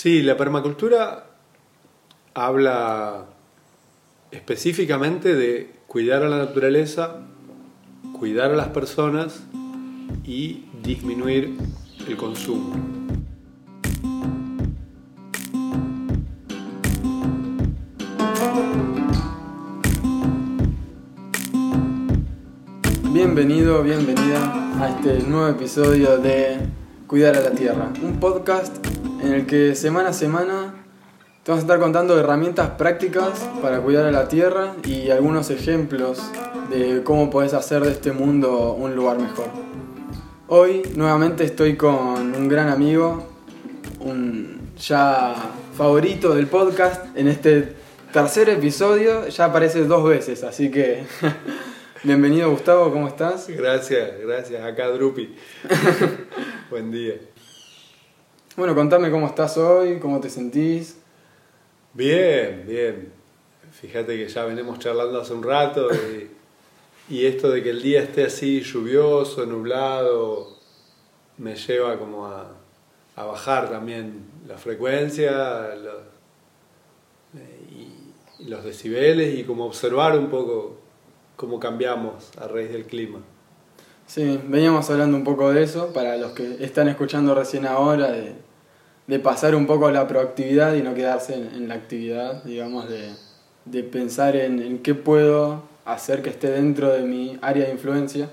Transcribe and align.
Sí, 0.00 0.22
la 0.22 0.36
permacultura 0.36 1.26
habla 2.32 3.26
específicamente 4.30 5.34
de 5.34 5.72
cuidar 5.88 6.22
a 6.22 6.28
la 6.28 6.38
naturaleza, 6.38 7.16
cuidar 8.16 8.52
a 8.52 8.54
las 8.54 8.68
personas 8.68 9.42
y 10.24 10.66
disminuir 10.84 11.58
el 12.06 12.16
consumo. 12.16 12.76
Bienvenido, 23.12 23.82
bienvenida 23.82 24.80
a 24.80 24.90
este 24.90 25.26
nuevo 25.26 25.48
episodio 25.48 26.18
de 26.18 26.58
Cuidar 27.08 27.34
a 27.34 27.40
la 27.40 27.50
Tierra, 27.50 27.92
un 28.00 28.20
podcast 28.20 28.97
en 29.20 29.32
el 29.32 29.46
que 29.46 29.74
semana 29.74 30.10
a 30.10 30.12
semana 30.12 30.74
te 31.42 31.50
vamos 31.50 31.64
a 31.64 31.66
estar 31.66 31.80
contando 31.80 32.18
herramientas 32.18 32.70
prácticas 32.70 33.48
para 33.62 33.80
cuidar 33.80 34.04
a 34.04 34.12
la 34.12 34.28
Tierra 34.28 34.74
y 34.84 35.10
algunos 35.10 35.50
ejemplos 35.50 36.22
de 36.70 37.02
cómo 37.02 37.30
puedes 37.30 37.54
hacer 37.54 37.82
de 37.82 37.92
este 37.92 38.12
mundo 38.12 38.74
un 38.78 38.94
lugar 38.94 39.18
mejor. 39.18 39.46
Hoy 40.46 40.82
nuevamente 40.94 41.44
estoy 41.44 41.76
con 41.76 42.34
un 42.34 42.48
gran 42.48 42.68
amigo, 42.68 43.26
un 44.00 44.72
ya 44.78 45.34
favorito 45.76 46.34
del 46.34 46.46
podcast 46.46 47.16
en 47.16 47.28
este 47.28 47.74
tercer 48.12 48.48
episodio, 48.50 49.28
ya 49.28 49.46
aparece 49.46 49.84
dos 49.84 50.04
veces, 50.04 50.44
así 50.44 50.70
que 50.70 51.04
bienvenido 52.04 52.50
Gustavo, 52.50 52.92
¿cómo 52.92 53.08
estás? 53.08 53.48
Gracias, 53.48 54.10
gracias. 54.20 54.62
Acá 54.62 54.88
Drupi. 54.88 55.34
Buen 56.70 56.90
día. 56.90 57.14
Bueno, 58.58 58.74
contame 58.74 59.08
cómo 59.08 59.28
estás 59.28 59.56
hoy, 59.56 60.00
cómo 60.00 60.18
te 60.18 60.28
sentís. 60.28 60.98
Bien, 61.94 62.64
bien. 62.66 63.12
Fíjate 63.70 64.16
que 64.16 64.26
ya 64.26 64.44
venimos 64.46 64.80
charlando 64.80 65.20
hace 65.20 65.32
un 65.32 65.44
rato 65.44 65.88
y, 65.94 66.28
y 67.14 67.26
esto 67.26 67.50
de 67.50 67.62
que 67.62 67.70
el 67.70 67.80
día 67.80 68.02
esté 68.02 68.24
así 68.24 68.62
lluvioso, 68.62 69.46
nublado, 69.46 70.56
me 71.36 71.54
lleva 71.54 72.00
como 72.00 72.26
a, 72.26 72.50
a 73.14 73.24
bajar 73.26 73.70
también 73.70 74.24
la 74.48 74.58
frecuencia 74.58 75.76
los, 75.76 76.02
y, 77.70 78.42
y 78.42 78.48
los 78.48 78.64
decibeles 78.64 79.38
y 79.38 79.44
como 79.44 79.66
observar 79.66 80.18
un 80.18 80.30
poco 80.30 80.78
cómo 81.36 81.60
cambiamos 81.60 82.36
a 82.36 82.48
raíz 82.48 82.72
del 82.72 82.86
clima. 82.86 83.20
Sí, 84.08 84.40
veníamos 84.48 84.90
hablando 84.90 85.16
un 85.16 85.22
poco 85.22 85.52
de 85.52 85.62
eso, 85.62 85.92
para 85.92 86.16
los 86.16 86.32
que 86.32 86.56
están 86.64 86.88
escuchando 86.88 87.36
recién 87.36 87.64
ahora, 87.64 88.10
de, 88.10 88.47
de 89.08 89.18
pasar 89.18 89.54
un 89.54 89.66
poco 89.66 89.86
a 89.86 89.92
la 89.92 90.06
proactividad 90.06 90.74
y 90.74 90.82
no 90.82 90.94
quedarse 90.94 91.34
en, 91.34 91.66
la 91.66 91.74
actividad, 91.74 92.44
digamos, 92.44 92.88
de, 92.90 93.08
de 93.64 93.82
pensar 93.82 94.36
en, 94.36 94.80
qué 94.80 94.94
puedo 94.94 95.62
hacer 95.86 96.22
que 96.22 96.28
esté 96.28 96.50
dentro 96.50 96.90
de 96.90 97.00
mi 97.00 97.38
área 97.40 97.64
de 97.64 97.72
influencia 97.72 98.28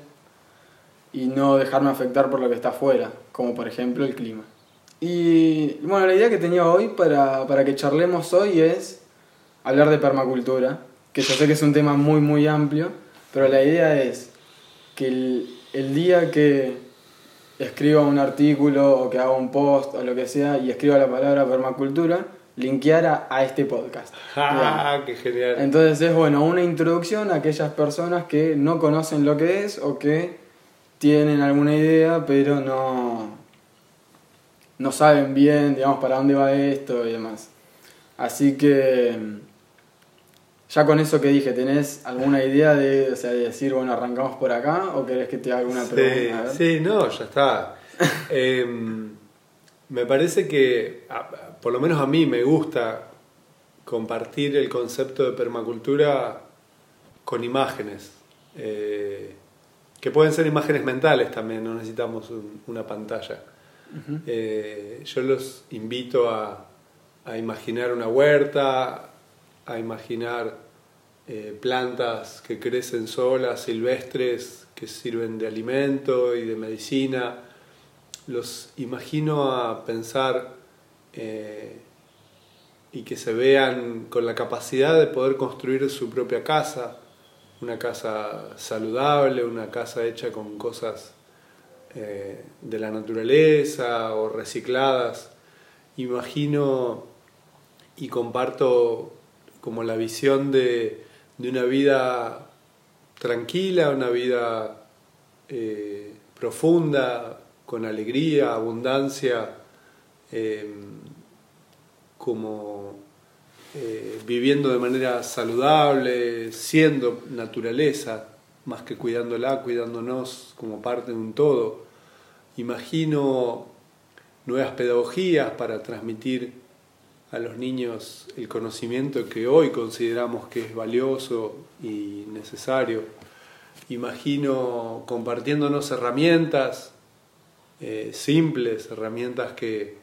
y 1.13 1.27
no 1.27 1.55
dejarme 1.55 1.89
afectar 1.89 2.29
por 2.29 2.41
lo 2.41 2.49
que 2.49 2.55
está 2.55 2.69
afuera, 2.69 3.09
como 3.31 3.55
por 3.55 3.69
ejemplo 3.69 4.03
el 4.03 4.15
clima. 4.15 4.43
Y 4.99 5.75
bueno, 5.81 6.07
la 6.07 6.13
idea 6.13 6.29
que 6.29 6.37
tenía 6.37 6.67
hoy 6.67 6.89
para, 6.89 7.47
para 7.47 7.63
que 7.63 7.75
charlemos 7.75 8.33
hoy 8.33 8.59
es 8.59 9.01
hablar 9.63 9.89
de 9.89 9.97
permacultura, 9.97 10.79
que 11.13 11.21
yo 11.21 11.33
sé 11.35 11.47
que 11.47 11.53
es 11.53 11.61
un 11.61 11.71
tema 11.71 11.93
muy, 11.93 12.19
muy 12.19 12.47
amplio, 12.47 12.91
pero 13.33 13.47
la 13.47 13.63
idea 13.63 14.03
es 14.03 14.31
que 14.93 15.07
el 15.71 15.95
día 15.95 16.31
que 16.31 16.84
escriba 17.59 18.01
un 18.01 18.19
artículo 18.19 18.99
o 18.99 19.09
que 19.09 19.19
haga 19.19 19.31
un 19.31 19.51
post 19.51 19.95
o 19.95 20.03
lo 20.03 20.15
que 20.15 20.27
sea 20.27 20.57
y 20.57 20.69
escriba 20.69 20.97
la 20.97 21.07
palabra 21.07 21.45
permacultura, 21.45 22.25
linkeara 22.57 23.27
a 23.29 23.43
este 23.43 23.65
podcast. 23.65 24.13
¡Ah, 24.35 25.01
qué 25.05 25.15
genial! 25.15 25.55
Entonces 25.59 26.01
es 26.01 26.15
bueno, 26.15 26.43
una 26.43 26.63
introducción 26.63 27.31
a 27.31 27.35
aquellas 27.35 27.71
personas 27.73 28.25
que 28.25 28.55
no 28.55 28.79
conocen 28.79 29.25
lo 29.25 29.37
que 29.37 29.63
es 29.63 29.79
o 29.79 29.99
que 29.99 30.37
tienen 30.97 31.41
alguna 31.41 31.75
idea 31.75 32.25
pero 32.25 32.61
no, 32.61 33.29
no 34.77 34.91
saben 34.91 35.33
bien, 35.33 35.75
digamos, 35.75 35.99
para 35.99 36.17
dónde 36.17 36.35
va 36.35 36.53
esto 36.53 37.07
y 37.07 37.13
demás. 37.13 37.49
Así 38.17 38.55
que 38.57 39.17
ya 40.69 40.85
con 40.85 40.99
eso 40.99 41.21
que 41.21 41.27
dije, 41.29 41.53
¿tenés 41.53 42.05
alguna 42.05 42.43
idea 42.43 42.73
de, 42.75 43.11
o 43.11 43.15
sea, 43.15 43.31
de 43.31 43.39
decir, 43.39 43.73
bueno, 43.73 43.93
arrancamos 43.93 44.35
por 44.37 44.51
acá 44.51 44.91
o 44.95 45.05
querés 45.05 45.27
que 45.29 45.37
te 45.37 45.51
haga 45.51 45.61
alguna 45.61 45.83
Sí, 45.85 45.93
pregunta? 45.93 46.49
sí, 46.51 46.79
no, 46.81 47.09
ya 47.09 47.23
está. 47.25 47.75
Em, 48.29 49.11
me 49.89 50.05
parece 50.05 50.47
que, 50.47 51.07
por 51.61 51.71
lo 51.71 51.79
menos 51.79 52.01
a 52.01 52.07
mí, 52.07 52.25
me 52.25 52.43
gusta 52.43 53.03
compartir 53.85 54.57
el 54.57 54.67
concepto 54.67 55.23
de 55.23 55.31
permacultura 55.37 56.41
con 57.23 57.43
imágenes, 57.43 58.11
eh, 58.57 59.35
que 60.01 60.11
pueden 60.11 60.33
ser 60.33 60.47
imágenes 60.47 60.83
mentales 60.83 61.29
también, 61.31 61.63
no 61.63 61.75
necesitamos 61.75 62.29
un- 62.31 62.61
una 62.67 62.85
pantalla. 62.85 63.39
Eh, 64.27 65.01
yo 65.05 65.21
los 65.21 65.63
invito 65.71 66.29
a, 66.29 66.65
a 67.23 67.37
imaginar 67.37 67.93
una 67.93 68.07
huerta, 68.07 69.09
a 69.65 69.79
imaginar 69.79 70.57
eh, 71.27 71.57
plantas 71.59 72.41
que 72.41 72.59
crecen 72.59 73.07
solas, 73.07 73.61
silvestres, 73.61 74.67
que 74.75 74.87
sirven 74.87 75.39
de 75.39 75.47
alimento 75.47 76.35
y 76.35 76.45
de 76.45 76.55
medicina. 76.55 77.39
Los 78.27 78.69
imagino 78.77 79.51
a 79.51 79.85
pensar 79.85 80.53
eh, 81.13 81.79
y 82.91 83.01
que 83.01 83.17
se 83.17 83.33
vean 83.33 84.05
con 84.05 84.25
la 84.25 84.35
capacidad 84.35 84.99
de 84.99 85.07
poder 85.07 85.35
construir 85.35 85.89
su 85.89 86.09
propia 86.09 86.43
casa, 86.43 86.99
una 87.61 87.79
casa 87.79 88.57
saludable, 88.57 89.43
una 89.43 89.71
casa 89.71 90.05
hecha 90.05 90.31
con 90.31 90.57
cosas 90.57 91.13
eh, 91.95 92.43
de 92.61 92.79
la 92.79 92.91
naturaleza 92.91 94.13
o 94.13 94.29
recicladas. 94.29 95.31
Imagino 95.97 97.05
y 97.97 98.09
comparto 98.09 99.13
como 99.65 99.81
la 99.81 99.95
visión 99.95 100.51
de, 100.51 101.05
de 101.39 101.49
una 101.49 101.63
vida 101.63 102.49
tranquila, 103.17 103.89
una 103.89 104.11
vida 104.11 104.85
eh, 105.49 106.13
profunda, 106.39 107.39
con 107.65 107.83
alegría, 107.83 108.53
abundancia, 108.53 109.55
eh, 110.31 110.71
como 112.19 112.99
eh, 113.73 114.21
viviendo 114.27 114.69
de 114.69 114.77
manera 114.77 115.23
saludable, 115.23 116.51
siendo 116.51 117.23
naturaleza, 117.31 118.27
más 118.65 118.83
que 118.83 118.95
cuidándola, 118.97 119.63
cuidándonos 119.63 120.53
como 120.57 120.79
parte 120.83 121.11
de 121.11 121.17
un 121.17 121.33
todo. 121.33 121.85
Imagino 122.57 123.65
nuevas 124.45 124.73
pedagogías 124.73 125.49
para 125.53 125.81
transmitir 125.81 126.64
a 127.35 127.39
los 127.39 127.57
niños 127.57 128.27
el 128.37 128.47
conocimiento 128.47 129.27
que 129.27 129.45
hoy 129.45 129.71
consideramos 129.71 130.47
que 130.47 130.61
es 130.61 130.73
valioso 130.73 131.57
y 131.83 132.23
necesario. 132.31 133.03
Imagino 133.89 135.03
compartiéndonos 135.05 135.91
herramientas 135.91 136.93
eh, 137.81 138.11
simples, 138.13 138.89
herramientas 138.89 139.51
que, 139.51 139.97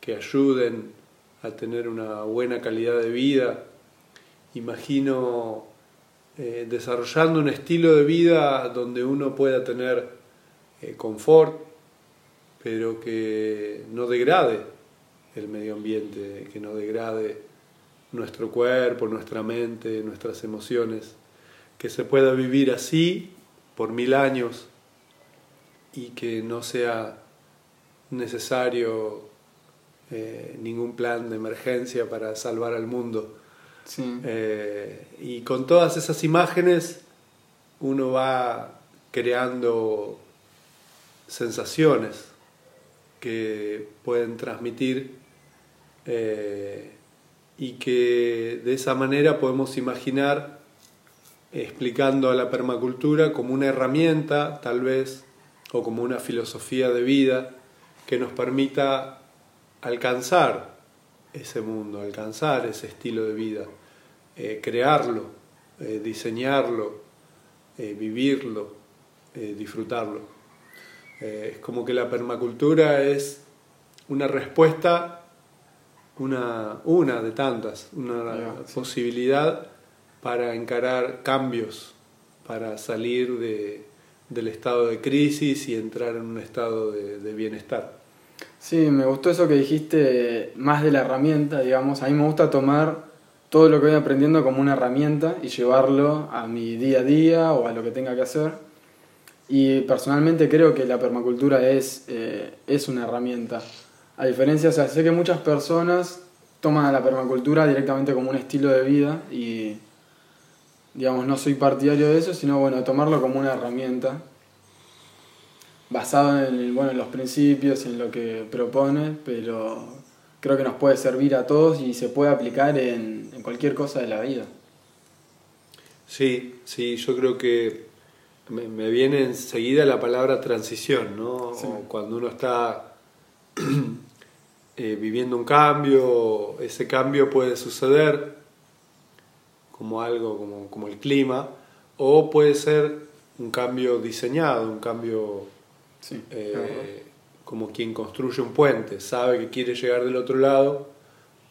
que 0.00 0.16
ayuden 0.16 0.92
a 1.42 1.50
tener 1.50 1.88
una 1.88 2.22
buena 2.22 2.62
calidad 2.62 2.98
de 3.02 3.10
vida. 3.10 3.64
Imagino 4.54 5.66
eh, 6.38 6.66
desarrollando 6.70 7.38
un 7.40 7.50
estilo 7.50 7.96
de 7.96 8.04
vida 8.04 8.66
donde 8.70 9.04
uno 9.04 9.34
pueda 9.34 9.62
tener 9.62 10.08
eh, 10.80 10.94
confort, 10.96 11.54
pero 12.62 12.98
que 12.98 13.84
no 13.92 14.06
degrade 14.06 14.77
el 15.38 15.48
medio 15.48 15.74
ambiente, 15.74 16.48
que 16.52 16.60
no 16.60 16.74
degrade 16.74 17.42
nuestro 18.12 18.50
cuerpo, 18.50 19.06
nuestra 19.06 19.42
mente, 19.42 20.02
nuestras 20.02 20.42
emociones, 20.44 21.14
que 21.78 21.88
se 21.88 22.04
pueda 22.04 22.32
vivir 22.32 22.70
así 22.70 23.30
por 23.76 23.90
mil 23.90 24.14
años 24.14 24.66
y 25.94 26.10
que 26.10 26.42
no 26.42 26.62
sea 26.62 27.18
necesario 28.10 29.28
eh, 30.10 30.58
ningún 30.60 30.96
plan 30.96 31.30
de 31.30 31.36
emergencia 31.36 32.08
para 32.08 32.34
salvar 32.34 32.74
al 32.74 32.86
mundo. 32.86 33.36
Sí. 33.84 34.20
Eh, 34.24 35.06
y 35.20 35.40
con 35.42 35.66
todas 35.66 35.96
esas 35.96 36.24
imágenes 36.24 37.00
uno 37.80 38.12
va 38.12 38.80
creando 39.12 40.18
sensaciones 41.26 42.24
que 43.20 43.88
pueden 44.04 44.36
transmitir 44.36 45.16
eh, 46.10 46.90
y 47.58 47.72
que 47.72 48.62
de 48.64 48.72
esa 48.72 48.94
manera 48.94 49.38
podemos 49.38 49.76
imaginar 49.76 50.60
explicando 51.52 52.30
a 52.30 52.34
la 52.34 52.48
permacultura 52.48 53.34
como 53.34 53.52
una 53.52 53.66
herramienta 53.66 54.62
tal 54.62 54.80
vez 54.80 55.26
o 55.72 55.82
como 55.82 56.02
una 56.02 56.18
filosofía 56.18 56.88
de 56.88 57.02
vida 57.02 57.50
que 58.06 58.18
nos 58.18 58.32
permita 58.32 59.20
alcanzar 59.82 60.78
ese 61.34 61.60
mundo, 61.60 62.00
alcanzar 62.00 62.64
ese 62.64 62.86
estilo 62.86 63.24
de 63.24 63.34
vida, 63.34 63.66
eh, 64.34 64.60
crearlo, 64.62 65.26
eh, 65.78 66.00
diseñarlo, 66.02 67.06
vivirlo, 67.76 68.74
disfrutarlo. 69.34 70.22
es 71.20 71.58
como 71.58 71.84
que 71.84 71.94
la 71.94 72.10
permacultura 72.10 73.04
es 73.04 73.42
una 74.08 74.26
respuesta, 74.26 75.17
una, 76.18 76.78
una 76.84 77.22
de 77.22 77.30
tantas, 77.32 77.88
una 77.94 78.54
posibilidad 78.74 79.66
para 80.22 80.54
encarar 80.54 81.22
cambios, 81.22 81.94
para 82.46 82.78
salir 82.78 83.38
de, 83.38 83.84
del 84.28 84.48
estado 84.48 84.86
de 84.86 85.00
crisis 85.00 85.68
y 85.68 85.74
entrar 85.74 86.16
en 86.16 86.22
un 86.22 86.38
estado 86.38 86.92
de 86.92 87.34
bienestar. 87.34 87.98
Sí, 88.58 88.76
me 88.90 89.06
gustó 89.06 89.30
eso 89.30 89.46
que 89.46 89.54
dijiste, 89.54 90.52
más 90.56 90.82
de 90.82 90.90
la 90.90 91.00
herramienta, 91.00 91.60
digamos. 91.60 92.02
A 92.02 92.08
mí 92.08 92.14
me 92.14 92.24
gusta 92.24 92.50
tomar 92.50 93.06
todo 93.50 93.68
lo 93.68 93.80
que 93.80 93.86
voy 93.86 93.94
aprendiendo 93.94 94.42
como 94.44 94.60
una 94.60 94.72
herramienta 94.74 95.36
y 95.42 95.48
llevarlo 95.48 96.28
a 96.32 96.46
mi 96.46 96.76
día 96.76 97.00
a 97.00 97.02
día 97.02 97.52
o 97.52 97.66
a 97.66 97.72
lo 97.72 97.82
que 97.82 97.92
tenga 97.92 98.14
que 98.14 98.22
hacer. 98.22 98.52
Y 99.48 99.82
personalmente 99.82 100.48
creo 100.48 100.74
que 100.74 100.84
la 100.84 100.98
permacultura 100.98 101.66
es, 101.70 102.04
eh, 102.08 102.54
es 102.66 102.88
una 102.88 103.04
herramienta. 103.04 103.62
A 104.18 104.26
diferencia, 104.26 104.68
o 104.68 104.72
sea, 104.72 104.88
sé 104.88 105.02
que 105.02 105.10
muchas 105.10 105.38
personas 105.38 106.20
toman 106.60 106.84
a 106.84 106.92
la 106.92 107.02
permacultura 107.02 107.66
directamente 107.66 108.12
como 108.12 108.30
un 108.30 108.36
estilo 108.36 108.68
de 108.68 108.82
vida 108.82 109.22
y, 109.30 109.76
digamos, 110.94 111.26
no 111.26 111.38
soy 111.38 111.54
partidario 111.54 112.08
de 112.08 112.18
eso, 112.18 112.34
sino, 112.34 112.58
bueno, 112.58 112.82
tomarlo 112.84 113.20
como 113.20 113.38
una 113.38 113.54
herramienta 113.54 114.20
basado 115.90 116.44
en, 116.44 116.74
bueno, 116.74 116.90
en 116.90 116.98
los 116.98 117.08
principios, 117.08 117.86
en 117.86 117.98
lo 117.98 118.10
que 118.10 118.46
propone, 118.50 119.16
pero 119.24 119.86
creo 120.40 120.56
que 120.56 120.64
nos 120.64 120.74
puede 120.74 120.96
servir 120.96 121.34
a 121.34 121.46
todos 121.46 121.80
y 121.80 121.94
se 121.94 122.08
puede 122.08 122.30
aplicar 122.30 122.76
en, 122.76 123.30
en 123.32 123.42
cualquier 123.42 123.74
cosa 123.74 124.00
de 124.00 124.08
la 124.08 124.20
vida. 124.20 124.44
Sí, 126.08 126.60
sí, 126.64 126.96
yo 126.96 127.16
creo 127.16 127.38
que 127.38 127.86
me, 128.48 128.90
viene 128.90 129.24
enseguida 129.24 129.84
la 129.84 130.00
palabra 130.00 130.40
transición, 130.40 131.16
¿no? 131.16 131.52
Cuando 131.88 132.16
uno 132.16 132.28
está 132.28 132.94
eh, 134.80 134.94
viviendo 134.94 135.36
un 135.36 135.42
cambio, 135.42 136.54
ese 136.60 136.86
cambio 136.86 137.28
puede 137.28 137.56
suceder 137.56 138.36
como 139.72 140.02
algo, 140.02 140.38
como, 140.38 140.68
como 140.68 140.86
el 140.86 140.98
clima, 140.98 141.48
o 141.96 142.30
puede 142.30 142.54
ser 142.54 143.00
un 143.40 143.50
cambio 143.50 143.98
diseñado, 143.98 144.70
un 144.70 144.78
cambio 144.78 145.46
eh, 146.30 147.02
como 147.44 147.72
quien 147.72 147.92
construye 147.92 148.40
un 148.40 148.52
puente, 148.52 149.00
sabe 149.00 149.40
que 149.40 149.48
quiere 149.48 149.74
llegar 149.74 150.04
del 150.04 150.14
otro 150.14 150.36
lado 150.36 150.90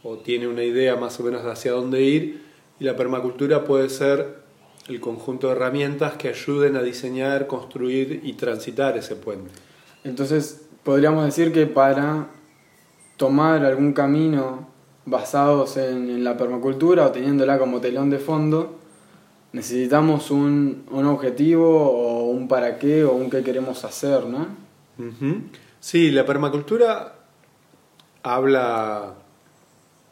o 0.04 0.16
tiene 0.20 0.48
una 0.48 0.64
idea 0.64 0.96
más 0.96 1.20
o 1.20 1.24
menos 1.24 1.46
hacia 1.46 1.74
dónde 1.74 2.04
ir 2.04 2.46
y 2.80 2.86
la 2.86 2.96
permacultura 2.96 3.66
puede 3.66 3.90
ser 3.90 4.38
el 4.88 5.02
conjunto 5.02 5.48
de 5.48 5.54
herramientas 5.58 6.14
que 6.14 6.30
ayuden 6.30 6.78
a 6.78 6.82
diseñar, 6.82 7.46
construir 7.46 8.22
y 8.24 8.34
transitar 8.34 8.98
ese 8.98 9.18
puente. 9.18 9.52
Entonces, 10.06 10.62
podríamos 10.86 11.26
decir 11.26 11.52
que 11.52 11.66
para 11.66 12.30
tomar 13.18 13.66
algún 13.66 13.94
camino 13.94 14.68
basados 15.06 15.78
en, 15.78 16.24
la 16.24 16.38
permacultura 16.38 17.08
o 17.08 17.12
teniéndola 17.12 17.58
como 17.58 17.82
telón 17.82 18.10
de 18.10 18.20
fondo, 18.20 18.78
necesitamos 19.54 20.32
un, 20.32 20.86
un, 20.92 21.06
objetivo 21.06 21.90
o 21.90 22.30
un 22.30 22.48
para 22.48 22.78
qué 22.78 23.04
o 23.04 23.14
un 23.14 23.30
qué 23.30 23.44
queremos 23.44 23.84
hacer, 23.84 24.26
¿no? 24.26 24.48
Sí, 25.80 26.12
la 26.12 26.26
permacultura 26.26 27.16
habla 28.24 29.16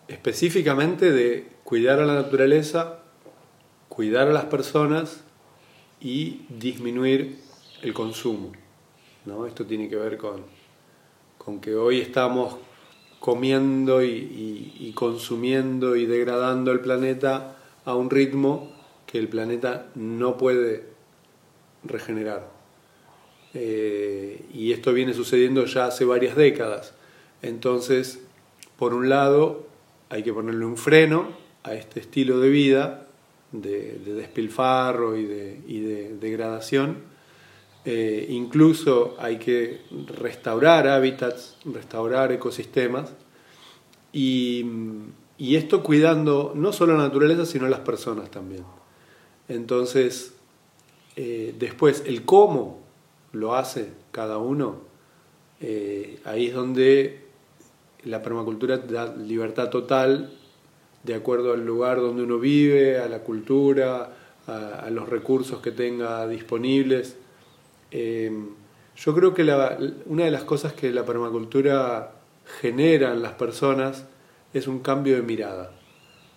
específicamente 0.08 1.12
de 1.12 1.50
cuidar 1.63 2.00
a 2.00 2.06
la 2.06 2.13
naturaleza, 2.13 3.00
cuidar 3.90 4.28
a 4.30 4.34
las 4.34 4.46
personas 4.46 5.24
y 6.00 6.46
disminuir 6.50 7.40
el 7.81 7.94
consumo. 7.94 8.51
¿no? 9.25 9.46
Esto 9.46 9.66
tiene 9.66 9.90
que 9.90 9.96
ver 9.96 10.18
con, 10.18 10.44
con 11.38 11.60
que 11.60 11.75
hoy 11.75 12.00
estamos 12.00 12.56
comiendo 13.25 14.04
y, 14.04 14.92
consumiendo 14.94 15.95
y 15.95 16.06
degradando 16.06 16.72
el 16.72 16.80
planeta 16.80 17.56
a 17.83 17.95
un 17.95 18.12
ritmo 18.12 18.72
que 19.07 19.18
el 19.18 19.30
planeta 19.30 19.88
no 19.95 20.38
puede 20.38 20.83
regenerar. 21.83 22.48
Eh, 23.56 24.45
y 24.54 24.74
esto 24.74 24.94
viene 24.94 25.16
sucediendo 25.16 25.66
ya 25.66 25.88
hace 25.88 26.06
varias 26.06 26.36
décadas. 26.36 26.94
Entonces, 27.42 28.19
por 28.77 28.94
un 28.94 29.10
lado, 29.10 29.66
hay 30.10 30.22
que 30.22 30.31
ponerle 30.31 30.63
un 30.63 30.77
freno 30.77 31.30
a 31.63 31.74
este 31.74 32.01
estilo 32.01 32.39
de 32.39 32.50
vida, 32.50 33.07
de, 33.51 33.98
despilfarro 34.06 35.18
y 35.18 35.25
de, 35.25 36.16
degradación. 36.22 36.98
Eh, 37.86 38.26
incluso 38.30 39.16
hay 39.20 39.38
que 39.38 39.82
restaurar 40.08 40.88
hábitats, 40.88 41.58
restaurar 41.66 42.32
ecosistemas. 42.32 43.14
Y, 44.12 44.66
esto 45.38 45.84
cuidando 45.84 46.54
no 46.56 46.72
solo 46.72 46.96
la 46.98 47.04
naturaleza, 47.04 47.46
sino 47.46 47.68
las 47.68 47.82
personas 47.82 48.32
también. 48.32 48.64
Entonces, 49.48 50.34
eh, 51.16 51.54
después, 51.60 52.04
el 52.06 52.24
cómo 52.24 52.82
lo 53.34 53.56
hace 53.56 53.92
cada 54.12 54.38
uno, 54.38 54.78
eh, 55.60 56.20
ahí 56.24 56.48
es 56.48 56.54
donde 56.54 57.26
la 58.06 58.22
permacultura 58.22 58.78
da 58.78 59.14
libertad 59.16 59.70
total 59.70 60.32
de 61.06 61.14
acuerdo 61.14 61.54
al 61.54 61.66
lugar 61.66 62.02
donde 62.02 62.24
uno 62.24 62.40
vive, 62.40 63.00
a 63.00 63.08
la 63.08 63.20
cultura, 63.20 64.14
a, 64.48 64.90
los 64.90 65.08
recursos 65.08 65.62
que 65.62 65.72
tenga 65.72 66.28
disponibles. 66.28 67.18
Eh, 67.92 68.32
yo 68.96 69.14
creo 69.14 69.34
que 69.34 69.44
una 70.06 70.26
de 70.26 70.32
las 70.32 70.44
cosas 70.44 70.74
que 70.74 70.92
la 70.92 71.06
permacultura 71.06 72.14
genera 72.62 73.12
en 73.14 73.22
las 73.22 73.34
personas 73.34 74.06
es 74.54 74.68
un 74.68 74.80
cambio 74.80 75.16
de 75.16 75.22
mirada, 75.22 75.72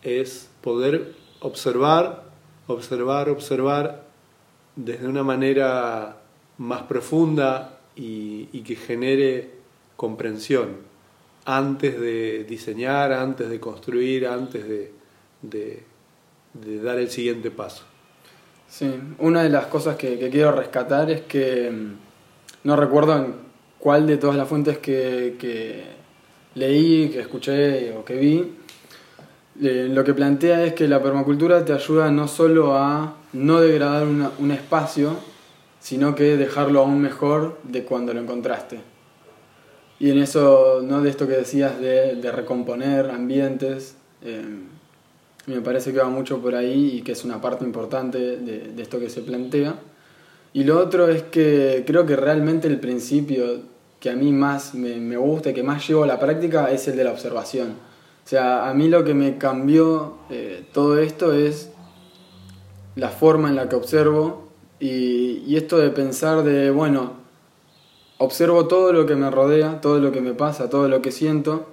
es 0.02 0.50
poder 0.60 1.14
observar 1.40 2.28
observar, 2.68 3.30
observar 3.30 4.04
desde 4.76 5.08
una 5.08 5.24
manera 5.24 6.18
más 6.58 6.82
profunda 6.82 7.80
y, 7.96 8.46
que 8.62 8.76
genere 8.76 9.50
comprensión 9.96 10.76
antes 11.44 11.98
de 11.98 12.44
diseñar, 12.44 13.12
antes 13.12 13.48
de 13.48 13.58
construir, 13.58 14.26
antes 14.26 14.64
de, 15.42 15.82
dar 16.82 16.98
el 16.98 17.10
siguiente 17.10 17.50
paso. 17.50 17.84
Sí, 18.68 18.94
una 19.18 19.42
de 19.42 19.48
las 19.48 19.66
cosas 19.66 19.96
que, 19.96 20.18
quiero 20.30 20.52
rescatar 20.52 21.10
es 21.10 21.22
que 21.22 21.70
mm, 21.70 21.94
no 22.64 22.76
recuerdo 22.76 23.16
en 23.16 23.34
cuál 23.78 24.06
de 24.06 24.18
todas 24.18 24.36
las 24.36 24.48
fuentes 24.48 24.78
que, 24.78 25.36
que 25.38 25.84
leí, 26.54 27.08
que 27.08 27.20
escuché 27.20 27.92
o 27.96 28.04
que 28.04 28.16
vi, 28.16 28.54
eh, 29.60 29.88
lo 29.90 30.04
que 30.04 30.14
plantea 30.14 30.64
es 30.64 30.74
que 30.74 30.86
la 30.86 31.02
permacultura 31.02 31.64
te 31.64 31.72
ayuda 31.72 32.10
no 32.10 32.28
solo 32.28 32.76
a 32.76 33.16
no 33.32 33.60
degradar 33.60 34.06
un 34.06 34.50
espacio, 34.50 35.16
sino 35.80 36.14
que 36.14 36.36
dejarlo 36.36 36.80
aún 36.80 37.00
mejor 37.00 37.58
de 37.64 37.84
cuando 37.84 38.12
lo 38.12 38.20
encontraste. 38.20 38.80
Y 40.00 40.10
en 40.10 40.18
eso, 40.18 40.80
¿no? 40.82 41.02
de 41.02 41.10
esto 41.10 41.26
que 41.26 41.34
decías 41.34 41.80
de, 41.80 42.30
recomponer 42.30 43.10
ambientes, 43.10 43.96
eh, 44.22 44.44
me 45.48 45.60
parece 45.60 45.92
que 45.92 45.98
va 45.98 46.08
mucho 46.08 46.40
por 46.40 46.54
ahí 46.54 46.98
y 46.98 47.02
que 47.02 47.12
es 47.12 47.24
una 47.24 47.40
parte 47.40 47.64
importante 47.64 48.18
de, 48.18 48.80
esto 48.80 49.00
que 49.00 49.10
se 49.10 49.22
plantea. 49.22 49.74
Y 50.52 50.64
lo 50.64 50.78
otro 50.78 51.08
es 51.08 51.24
que 51.24 51.84
creo 51.86 52.06
que 52.06 52.16
realmente 52.16 52.68
el 52.68 52.78
principio 52.78 53.60
que 54.00 54.10
a 54.10 54.16
mí 54.16 54.32
más 54.32 54.74
me, 54.74 55.16
gusta 55.16 55.50
y 55.50 55.54
que 55.54 55.62
más 55.62 55.86
llevo 55.88 56.04
a 56.04 56.06
la 56.06 56.20
práctica 56.20 56.70
es 56.70 56.86
el 56.88 56.96
de 56.96 57.04
la 57.04 57.10
observación 57.10 57.88
o 58.24 58.30
sea, 58.30 58.68
a 58.68 58.74
mí 58.74 58.88
lo 58.88 59.04
que 59.04 59.14
me 59.14 59.38
cambió 59.38 60.18
eh, 60.28 60.62
todo 60.74 60.98
esto 60.98 61.32
es 61.32 61.70
la 62.94 63.08
forma 63.08 63.48
en 63.48 63.56
la 63.56 63.70
que 63.70 63.76
observo 63.76 64.50
y, 64.78 65.42
y, 65.46 65.56
esto 65.56 65.78
de 65.78 65.88
pensar 65.88 66.42
de, 66.42 66.70
bueno, 66.70 67.14
observo 68.18 68.68
todo 68.68 68.92
lo 68.92 69.06
que 69.06 69.16
me 69.16 69.30
rodea, 69.30 69.80
todo 69.80 69.98
lo 69.98 70.12
que 70.12 70.20
me 70.20 70.34
pasa, 70.34 70.68
todo 70.68 70.88
lo 70.88 71.00
que 71.00 71.10
siento, 71.10 71.68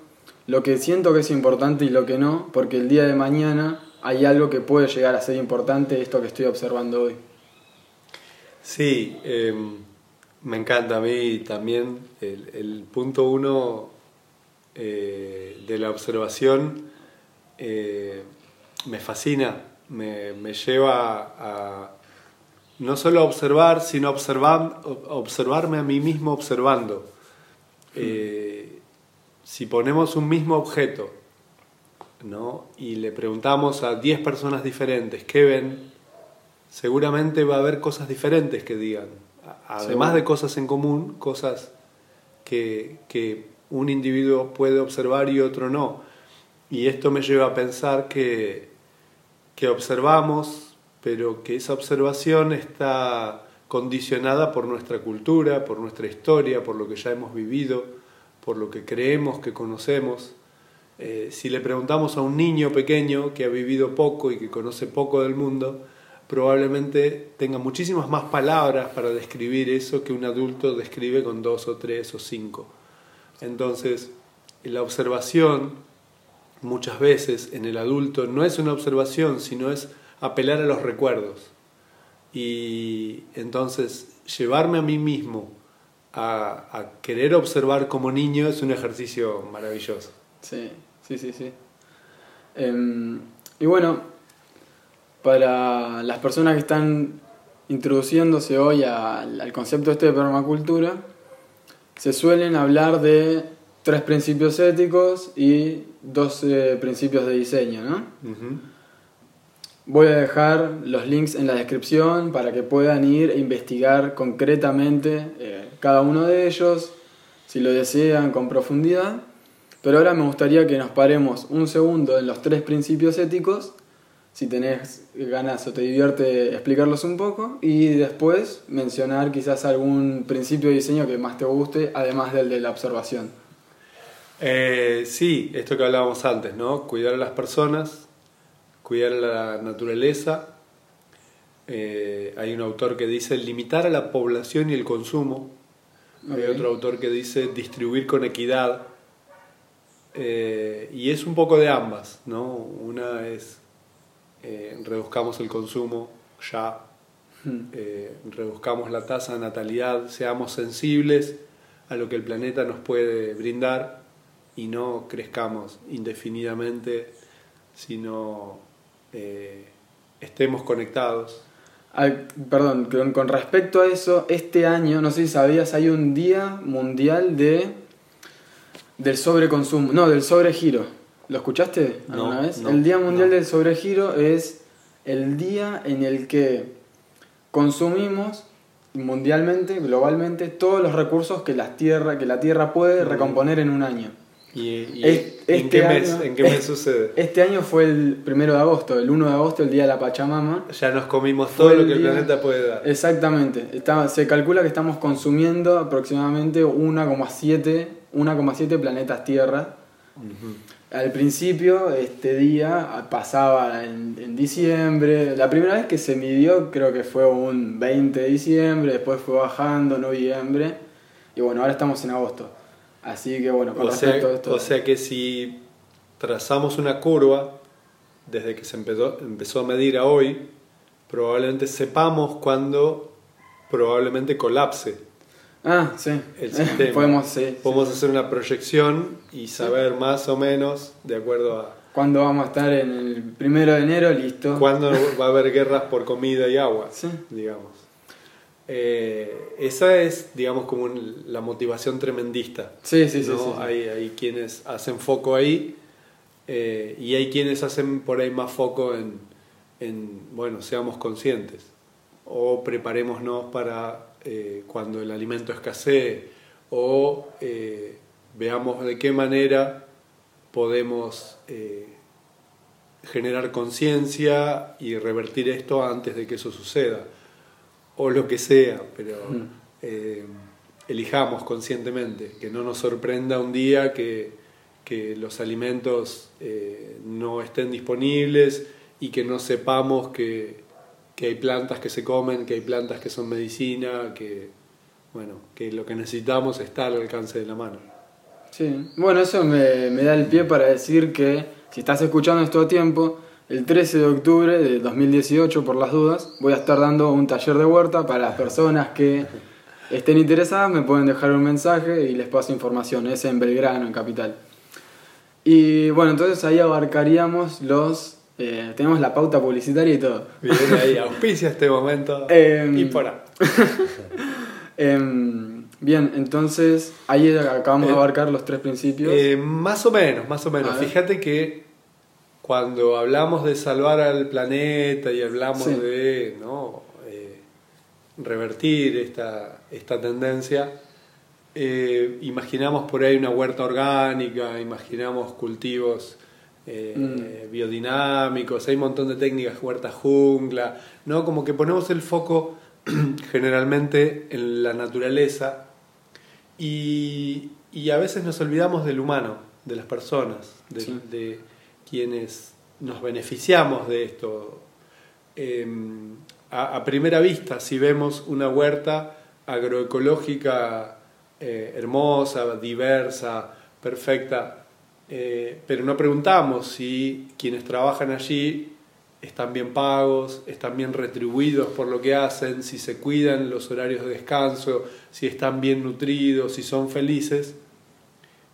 lo 0.48 0.64
que 0.64 0.78
siento 0.78 1.14
que 1.14 1.22
es 1.22 1.32
importante 1.32 1.86
y 1.86 1.90
lo 1.90 2.06
que 2.06 2.18
no, 2.18 2.50
porque 2.52 2.78
el 2.78 2.90
día 2.90 3.06
de 3.06 3.16
mañana 3.16 3.80
hay 4.02 4.26
algo 4.26 4.50
que 4.50 4.62
puede 4.62 4.88
llegar 4.88 5.16
a 5.16 5.22
ser 5.22 5.36
importante, 5.38 6.02
esto 6.02 6.22
que 6.22 6.28
estoy 6.28 6.46
observando 6.46 7.04
hoy. 7.04 7.16
Sí, 8.62 9.18
em, 9.24 9.78
me 10.44 10.58
encanta 10.58 10.98
a 10.98 11.02
mí 11.02 11.40
también 11.40 12.00
el, 12.22 12.50
el 12.54 12.84
punto 12.92 13.24
uno 13.24 13.96
eh, 14.78 15.64
de 15.66 15.78
la 15.80 15.90
observación 15.90 16.92
eh, 17.58 18.24
me 18.88 19.00
fascina, 19.00 19.62
me, 19.88 20.54
lleva 20.54 21.34
a 21.40 21.92
no 22.80 22.98
solo 22.98 23.22
a 23.22 23.24
observar, 23.24 23.80
sino 23.80 24.10
a 24.10 24.12
observar, 24.12 24.82
observarme 25.08 25.78
a 25.78 25.84
mí 25.84 26.02
mismo 26.02 26.34
observando. 26.34 27.10
Eh, 27.96 28.45
si 29.46 29.68
ponemos 29.68 30.16
un 30.16 30.28
mismo 30.28 30.56
objeto 30.56 31.12
¿no? 32.24 32.66
y 32.78 32.96
le 32.96 33.12
preguntamos 33.12 33.84
a 33.84 33.96
10 33.96 34.22
personas 34.22 34.64
diferentes 34.64 35.24
qué 35.24 35.46
ven, 35.46 35.92
seguramente 36.68 37.44
va 37.44 37.58
a 37.58 37.60
haber 37.60 37.80
cosas 37.80 38.10
diferentes 38.10 38.64
que 38.64 38.76
digan. 38.76 39.08
Además 39.68 40.16
de 40.16 40.24
cosas 40.24 40.58
en 40.58 40.66
común, 40.66 41.14
cosas 41.20 41.72
que, 42.44 42.98
que 43.08 43.48
un 43.70 43.90
individuo 43.90 44.52
puede 44.52 44.80
observar 44.80 45.30
y 45.30 45.40
otro 45.42 45.70
no. 45.70 46.02
Y 46.72 46.88
esto 46.88 47.12
me 47.12 47.22
lleva 47.22 47.46
a 47.46 47.54
pensar 47.54 48.08
que, 48.08 48.70
que 49.56 49.68
observamos, 49.68 50.76
pero 51.02 51.44
que 51.44 51.56
esa 51.56 51.74
observación 51.74 52.52
está 52.52 53.46
condicionada 53.68 54.52
por 54.52 54.66
nuestra 54.66 55.00
cultura, 55.00 55.66
por 55.66 55.80
nuestra 55.80 56.08
historia, 56.08 56.64
por 56.64 56.76
lo 56.76 56.88
que 56.88 56.96
ya 56.96 57.12
hemos 57.12 57.32
vivido, 57.36 58.04
por 58.46 58.58
lo 58.58 58.70
que 58.70 58.86
creemos 58.86 59.40
que 59.40 59.54
conocemos. 59.54 60.36
Eh, 61.00 61.30
si 61.32 61.50
le 61.50 61.60
preguntamos 61.60 62.16
a 62.16 62.22
un 62.22 62.38
niño 62.38 62.72
pequeño 62.72 63.34
que 63.34 63.44
ha 63.44 63.50
vivido 63.50 63.96
poco 63.96 64.32
y 64.32 64.38
que 64.38 64.52
conoce 64.52 64.86
poco 64.86 65.24
del 65.24 65.36
mundo, 65.36 65.86
probablemente 66.28 67.32
tenga 67.38 67.58
muchísimas 67.58 68.08
más 68.08 68.26
palabras 68.26 68.90
para 68.90 69.10
describir 69.10 69.70
eso 69.70 70.04
que 70.04 70.14
un 70.14 70.24
adulto 70.24 70.76
describe 70.76 71.24
con 71.24 71.42
dos 71.42 71.68
o 71.68 71.78
tres 71.78 72.14
o 72.14 72.20
cinco. 72.20 72.68
Entonces, 73.42 74.12
la 74.64 74.84
observación 74.84 75.72
muchas 76.62 77.00
veces 77.00 77.50
en 77.52 77.66
el 77.66 77.78
adulto 77.78 78.28
no 78.28 78.46
es 78.46 78.60
una 78.60 78.74
observación, 78.74 79.40
sino 79.40 79.72
es 79.72 79.90
apelar 80.22 80.60
a 80.60 80.66
los 80.66 80.84
recuerdos. 80.84 81.52
Y 82.32 83.24
entonces 83.34 84.22
llevarme 84.38 84.78
a 84.78 84.82
mí 84.82 84.98
mismo 84.98 85.52
a, 86.16 86.92
querer 87.02 87.36
observar 87.36 87.88
como 87.88 88.12
niño 88.12 88.48
es 88.48 88.62
un 88.62 88.72
ejercicio 88.72 89.42
maravilloso. 89.52 90.12
Sí, 90.42 90.72
sí, 91.06 91.18
sí, 91.18 91.34
sí. 91.34 91.52
Em, 92.56 93.20
y 93.60 93.66
bueno, 93.66 94.02
para 95.22 96.04
las 96.04 96.20
personas 96.20 96.54
que 96.54 96.60
están 96.60 97.20
introduciéndose 97.68 98.60
hoy 98.60 98.84
al 98.84 99.52
concepto 99.52 99.92
este 99.92 100.08
de 100.08 100.14
permacultura, 100.14 100.94
se 101.98 102.14
suelen 102.14 102.56
hablar 102.56 103.02
de 103.02 103.44
tres 103.84 104.02
principios 104.02 104.60
éticos 104.60 105.32
y 105.36 105.84
dos 106.02 106.46
principios 106.80 107.26
de 107.26 107.34
diseño, 107.34 107.84
¿no? 107.84 108.04
Voy 109.88 110.08
a 110.08 110.18
dejar 110.18 110.80
los 110.84 111.06
links 111.06 111.36
en 111.36 111.46
la 111.46 111.54
descripción 111.54 112.32
para 112.32 112.52
que 112.52 112.64
puedan 112.64 113.04
ir 113.04 113.30
e 113.30 113.38
investigar 113.38 114.16
concretamente 114.16 115.32
eh, 115.38 115.55
cada 115.80 116.02
uno 116.02 116.24
de 116.24 116.48
ellos, 116.48 116.92
si 117.48 117.60
lo 117.60 117.72
desean 117.72 118.32
con 118.32 118.50
profundidad. 118.50 119.22
Pero 119.82 120.00
ahora 120.00 120.14
me 120.14 120.24
gustaría 120.24 120.66
que 120.66 120.78
nos 120.78 120.90
paremos 120.90 121.48
un 121.50 121.68
segundo 121.68 122.18
en 122.18 122.26
los 122.28 122.42
tres 122.42 122.62
principios 122.64 123.18
éticos, 123.20 123.74
si 124.34 124.48
tenés 124.48 125.06
ganas 125.14 125.66
o 125.68 125.74
te 125.74 125.82
divierte 125.82 126.50
explicarlos 126.54 127.04
un 127.04 127.18
poco, 127.18 127.60
y 127.62 127.90
después 127.90 128.64
mencionar 128.68 129.32
quizás 129.32 129.64
algún 129.64 130.26
principio 130.28 130.70
de 130.70 130.76
diseño 130.76 131.08
que 131.08 131.18
más 131.18 131.38
te 131.38 131.46
guste, 131.46 131.92
además 131.94 132.34
del 132.34 132.50
de 132.50 132.60
la 132.60 132.72
observación. 132.72 133.30
Eh, 134.42 135.04
sí, 135.06 135.52
esto 135.54 135.78
que 135.78 135.86
hablábamos 135.86 136.26
antes, 136.26 136.56
¿no? 136.56 136.88
Cuidar 136.88 137.14
a 137.14 137.18
las 137.18 137.30
personas, 137.30 138.08
cuidar 138.84 139.14
la 139.14 139.62
naturaleza. 139.62 140.50
Eh, 141.68 142.34
hay 142.38 142.54
un 142.54 142.62
autor 142.62 142.98
que 142.98 143.08
dice 143.08 143.38
limitar 143.38 143.86
a 143.88 143.90
la 143.90 144.12
población 144.12 144.70
y 144.70 144.74
el 144.74 144.84
consumo. 144.84 145.55
Hay 146.32 146.44
otro 146.44 146.70
autor 146.70 147.00
que 147.00 147.10
dice 147.10 147.48
distribuir 147.48 148.08
con 148.08 148.24
equidad. 148.24 148.88
Eh, 150.14 150.90
y 150.94 151.12
es 151.12 151.26
un 151.26 151.36
poco 151.36 151.58
de 151.58 151.68
ambas, 151.68 152.22
¿no? 152.26 152.54
Una 152.56 153.28
es 153.28 153.60
eh, 154.44 154.80
reduzcamos 154.84 155.40
el 155.40 155.50
consumo 155.50 156.10
ya, 156.52 156.80
hmm. 157.44 158.30
reduzcamos 158.30 158.92
la 158.92 159.06
tasa 159.06 159.34
de 159.34 159.40
natalidad, 159.40 160.08
seamos 160.08 160.52
sensibles 160.52 161.36
a 161.90 161.96
lo 161.96 162.10
que 162.10 162.16
el 162.16 162.24
planeta 162.24 162.64
nos 162.64 162.78
puede 162.78 163.34
brindar 163.34 164.04
y 164.56 164.68
no 164.68 165.08
crezcamos 165.10 165.80
indefinidamente, 165.90 167.14
sino 167.74 168.60
eh, 169.14 169.66
estemos 170.22 170.64
conectados. 170.64 171.44
Perdón, 172.50 173.14
con, 173.14 173.28
respecto 173.28 173.82
a 173.82 173.88
eso, 173.88 174.26
este 174.30 174.66
año, 174.66 175.02
no 175.02 175.12
sé 175.12 175.28
si 175.28 175.34
sabías, 175.34 175.74
hay 175.74 175.90
un 175.90 176.14
día 176.14 176.60
mundial 176.64 177.38
de 177.38 177.74
del 178.98 179.18
sobreconsumo, 179.18 179.92
no, 179.94 180.10
del 180.10 180.24
sobregiro. 180.24 180.86
¿Lo 181.28 181.38
escuchaste 181.38 182.02
alguna 182.10 182.42
vez? 182.42 182.60
el 182.60 182.84
Día 182.84 183.00
Mundial 183.00 183.32
del 183.32 183.46
Sobregiro 183.46 184.14
es 184.14 184.62
el 185.06 185.38
día 185.38 185.82
en 185.84 186.04
el 186.04 186.28
que 186.28 186.74
consumimos 187.50 188.44
mundialmente, 188.94 189.80
globalmente, 189.80 190.48
todos 190.50 190.82
los 190.82 190.94
recursos 190.94 191.42
que 191.42 191.56
la 191.56 191.78
Tierra, 191.78 192.20
que 192.20 192.26
la 192.26 192.40
tierra 192.40 192.74
puede 192.74 193.04
recomponer 193.06 193.60
en 193.60 193.70
un 193.70 193.82
año. 193.82 194.12
¿Y, 194.56 195.04
este 195.04 195.60
¿en, 195.60 195.70
qué 195.70 196.44
mes, 196.44 196.64
sucede? 196.64 197.12
Este 197.18 197.42
año 197.42 197.62
fue 197.62 197.84
el 197.84 198.16
primero 198.24 198.54
de 198.54 198.60
agosto, 198.60 198.98
el 198.98 199.10
1 199.10 199.28
de 199.28 199.34
agosto, 199.34 199.64
el 199.64 199.70
día 199.70 199.82
de 199.82 199.90
la 199.90 200.00
Pachamama. 200.00 200.64
Ya 200.80 200.92
nos 200.92 201.06
comimos 201.06 201.52
todo 201.52 201.74
lo 201.74 201.86
que 201.86 201.92
el 201.92 202.02
planeta 202.02 202.40
puede 202.40 202.66
dar. 202.66 202.82
Exactamente. 202.86 203.68
se 204.08 204.28
calcula 204.28 204.62
que 204.62 204.68
estamos 204.68 204.96
consumiendo 204.98 205.78
aproximadamente 205.78 206.64
1,7 206.64 208.80
planetas 208.80 209.26
Tierra. 209.26 209.76
Al 210.92 211.12
principio, 211.12 211.90
este 211.90 212.38
día 212.38 213.08
pasaba 213.10 213.84
en, 213.84 214.16
en, 214.18 214.38
diciembre. 214.38 215.36
La 215.36 215.50
primera 215.50 215.74
vez 215.74 215.88
que 215.88 215.98
se 215.98 216.16
midió 216.16 216.72
creo 216.72 216.94
que 216.94 217.04
fue 217.04 217.26
un 217.26 217.78
20 217.78 218.22
de 218.22 218.30
diciembre, 218.30 218.94
después 218.94 219.20
fue 219.20 219.36
bajando 219.36 219.98
noviembre. 219.98 220.76
Y 221.36 221.42
bueno, 221.42 221.60
ahora 221.60 221.74
estamos 221.74 222.02
en 222.06 222.12
agosto. 222.12 222.50
Así 223.06 223.40
que 223.40 223.52
bueno, 223.52 223.76
con 223.76 223.88
o 223.88 223.92
sea, 223.92 224.18
esto. 224.18 224.54
O 224.54 224.60
sea 224.60 224.84
que 224.84 224.98
si 224.98 225.62
trazamos 226.18 226.80
una 226.80 227.00
curva 227.00 227.60
desde 228.26 228.56
que 228.56 228.66
se 228.66 228.78
empezó, 228.78 229.20
empezó 229.20 229.60
a 229.60 229.64
medir 229.64 229.96
a 230.00 230.06
hoy, 230.06 230.50
probablemente 231.08 231.68
sepamos 231.68 232.38
cuándo 232.38 233.14
probablemente 233.70 234.38
colapse. 234.38 234.98
Ah, 235.64 235.94
sí. 235.98 236.20
El 236.40 236.52
sistema. 236.54 236.94
Podemos, 236.94 237.28
sí, 237.28 237.56
Podemos 237.62 237.90
hacer 237.90 238.10
una 238.10 238.28
proyección 238.28 239.20
y 239.32 239.50
saber 239.50 239.94
más 239.94 240.28
o 240.28 240.36
menos 240.36 240.94
de 241.04 241.18
acuerdo 241.18 241.60
a. 241.60 241.76
¿Cuándo 241.94 242.22
vamos 242.22 242.46
a 242.46 242.48
estar 242.48 242.74
en 242.74 242.90
el 242.90 243.24
primero 243.38 243.74
de 243.74 243.84
enero? 243.84 244.12
Listo. 244.14 244.58
¿Cuándo 244.58 244.92
va 245.20 245.26
a 245.26 245.30
haber 245.30 245.54
guerras 245.54 245.84
por 245.84 246.06
comida 246.06 246.48
y 246.48 246.58
agua? 246.58 246.88
Sí. 246.92 247.08
Digamos. 247.30 247.85
Eh, 248.68 249.56
esa 249.60 250.02
es, 250.02 250.32
digamos, 250.34 250.66
como 250.66 250.88
la 250.88 251.42
motivación 251.42 252.00
tremendista. 252.00 252.74
Sí, 252.84 253.08
sí, 253.10 253.24
sí, 253.24 253.32
Hay, 253.60 254.14
quienes 254.18 254.66
hacen 254.66 255.00
foco 255.00 255.36
ahí 255.36 255.76
eh, 256.48 256.96
y 257.00 257.16
hay 257.16 257.30
quienes 257.30 257.64
hacen 257.64 258.02
por 258.02 258.22
ahí 258.22 258.32
más 258.32 258.52
foco 258.52 258.96
en, 258.96 259.20
bueno, 260.34 260.62
seamos 260.62 260.98
conscientes 260.98 261.68
o 262.26 262.64
preparémonos 262.64 263.52
para 263.52 264.14
eh, 264.24 264.64
cuando 264.66 265.00
el 265.00 265.12
alimento 265.12 265.54
escasee 265.54 266.30
o 266.72 267.28
veamos 268.34 268.84
de 268.84 268.98
qué 268.98 269.12
manera 269.12 269.86
podemos 270.52 271.38
generar 273.04 273.52
conciencia 273.52 274.76
y 274.80 274.98
revertir 274.98 275.50
esto 275.50 275.84
antes 275.84 276.16
de 276.16 276.26
que 276.26 276.36
eso 276.36 276.52
suceda 276.52 277.06
o 277.98 278.10
lo 278.10 278.28
que 278.28 278.38
sea, 278.38 278.82
pero 278.96 279.16
eh, 279.82 280.26
elijamos 280.88 281.44
conscientemente, 281.44 282.34
que 282.40 282.50
no 282.50 282.64
nos 282.64 282.78
sorprenda 282.78 283.40
un 283.40 283.52
día 283.52 283.94
que, 283.94 284.44
los 285.18 285.40
alimentos 285.40 286.30
eh, 286.40 287.00
no 287.04 287.42
estén 287.42 287.72
disponibles 287.72 288.68
y 289.00 289.10
que 289.10 289.24
no 289.24 289.40
sepamos 289.40 290.10
que, 290.10 290.64
hay 291.20 291.36
plantas 291.36 291.80
que 291.80 291.90
se 291.90 292.04
comen, 292.04 292.46
que 292.46 292.56
hay 292.56 292.62
plantas 292.62 293.00
que 293.00 293.10
son 293.10 293.28
medicina, 293.28 294.14
que, 294.14 294.50
bueno, 295.14 295.40
que 295.56 295.72
lo 295.72 295.86
que 295.86 295.96
necesitamos 295.96 296.60
está 296.60 296.88
al 296.88 297.02
alcance 297.02 297.40
de 297.40 297.46
la 297.48 297.56
mano. 297.56 297.80
Sí, 298.52 298.92
bueno, 298.98 299.22
eso 299.22 299.44
me, 299.44 299.90
me 299.90 300.04
da 300.04 300.14
el 300.14 300.28
pie 300.28 300.44
para 300.44 300.66
decir 300.66 301.12
que 301.12 301.46
si 301.72 301.80
estás 301.80 302.02
escuchando 302.02 302.44
esto 302.44 302.62
a 302.62 302.68
tiempo, 302.68 303.20
el 303.48 303.66
13 303.66 304.00
de 304.00 304.06
octubre 304.06 304.58
de 304.58 304.80
2018, 304.80 305.64
por 305.64 305.76
las 305.76 305.92
dudas, 305.92 306.36
voy 306.40 306.54
a 306.54 306.58
estar 306.58 306.80
dando 306.80 307.12
un 307.12 307.28
taller 307.28 307.58
de 307.58 307.66
huerta 307.66 308.06
para 308.08 308.20
las 308.20 308.36
personas 308.36 308.90
que 308.90 309.26
estén 309.92 310.18
interesadas, 310.18 310.72
me 310.72 310.82
pueden 310.82 311.06
dejar 311.06 311.32
un 311.32 311.44
mensaje 311.44 312.10
y 312.10 312.16
les 312.16 312.28
paso 312.28 312.52
información. 312.52 313.06
Es 313.08 313.24
en 313.26 313.40
Belgrano, 313.40 313.86
en 313.86 313.94
Capital. 313.94 314.36
Y 315.44 315.92
bueno, 315.92 316.12
entonces 316.12 316.44
ahí 316.44 316.60
abarcaríamos 316.60 317.62
los... 317.62 318.18
Eh, 318.38 318.74
tenemos 318.76 319.00
la 319.00 319.14
pauta 319.14 319.40
publicitaria 319.40 319.94
y 319.94 319.98
todo. 320.00 320.28
Bien, 320.42 320.58
ahí 320.82 320.98
auspicia 320.98 321.50
este 321.50 321.70
momento. 321.70 322.28
Em, 322.30 322.78
y 322.78 322.86
por 322.86 323.06
em, 324.78 325.66
bien, 325.80 326.12
entonces 326.16 326.94
ahí 327.08 327.38
acabamos 327.38 327.88
de 327.88 327.94
eh, 327.94 327.96
abarcar 327.96 328.30
los 328.30 328.44
tres 328.44 328.60
principios. 328.60 329.14
Eh, 329.16 329.38
más 329.38 329.86
o 329.86 329.92
menos, 329.92 330.28
más 330.28 330.46
o 330.48 330.52
menos. 330.52 330.76
Fíjate 330.78 331.20
que 331.20 331.65
cuando 332.46 332.96
hablamos 332.96 333.44
de 333.44 333.56
salvar 333.56 334.00
al 334.00 334.30
planeta 334.30 335.12
y 335.12 335.24
hablamos 335.24 335.66
de 335.66 336.38
¿no? 336.40 336.84
Eh, 337.08 337.40
revertir 338.20 338.98
esta, 338.98 339.64
esta 339.72 340.00
tendencia, 340.00 340.80
eh, 341.56 342.20
imaginamos 342.22 342.92
por 342.92 343.04
ahí 343.04 343.16
una 343.16 343.32
huerta 343.32 343.64
orgánica, 343.64 344.62
imaginamos 344.62 345.34
cultivos 345.34 346.18
eh, 346.68 346.94
mm. 346.96 347.52
biodinámicos, 347.52 348.68
hay 348.68 348.76
un 348.76 348.82
montón 348.82 349.08
de 349.08 349.16
técnicas, 349.16 349.58
huerta 349.60 349.92
jungla, 349.92 350.80
¿no? 351.06 351.26
Como 351.26 351.46
que 351.46 351.56
ponemos 351.56 351.90
el 351.90 352.04
foco 352.04 352.60
generalmente 353.32 354.28
en 354.30 354.62
la 354.62 354.74
naturaleza 354.74 355.66
y, 356.60 357.50
a 357.92 357.98
veces 357.98 358.24
nos 358.24 358.40
olvidamos 358.40 358.86
del 358.86 359.00
humano, 359.00 359.38
de 359.66 359.76
las 359.78 359.88
personas, 359.88 360.54
de 360.70 361.40
quienes 361.90 362.54
nos 362.80 363.02
beneficiamos 363.02 363.88
de 363.88 364.04
esto. 364.04 364.62
Em, 365.36 366.16
a, 366.52 366.84
primera 366.84 367.20
vista, 367.20 367.60
si 367.60 367.78
vemos 367.78 368.24
una 368.28 368.48
huerta 368.50 369.18
agroecológica 369.46 370.98
eh, 371.40 371.74
hermosa, 371.76 372.56
diversa, 372.56 373.54
perfecta, 373.82 374.66
eh, 375.10 375.62
pero 375.68 375.84
no 375.84 375.98
preguntamos 375.98 376.68
si 376.68 377.28
quienes 377.38 377.64
trabajan 377.64 378.12
allí 378.12 378.74
están 379.22 379.54
bien 379.54 379.74
pagos, 379.74 380.44
están 380.48 380.78
bien 380.78 380.94
retribuidos 380.94 381.68
por 381.68 381.88
lo 381.88 382.02
que 382.02 382.16
hacen, 382.16 382.64
si 382.64 382.78
se 382.78 382.98
cuidan 382.98 383.50
los 383.50 383.70
horarios 383.72 384.06
de 384.06 384.12
descanso, 384.12 384.86
si 385.12 385.28
están 385.28 385.62
bien 385.62 385.84
nutridos, 385.84 386.54
si 386.54 386.64
son 386.64 386.90
felices. 386.90 387.56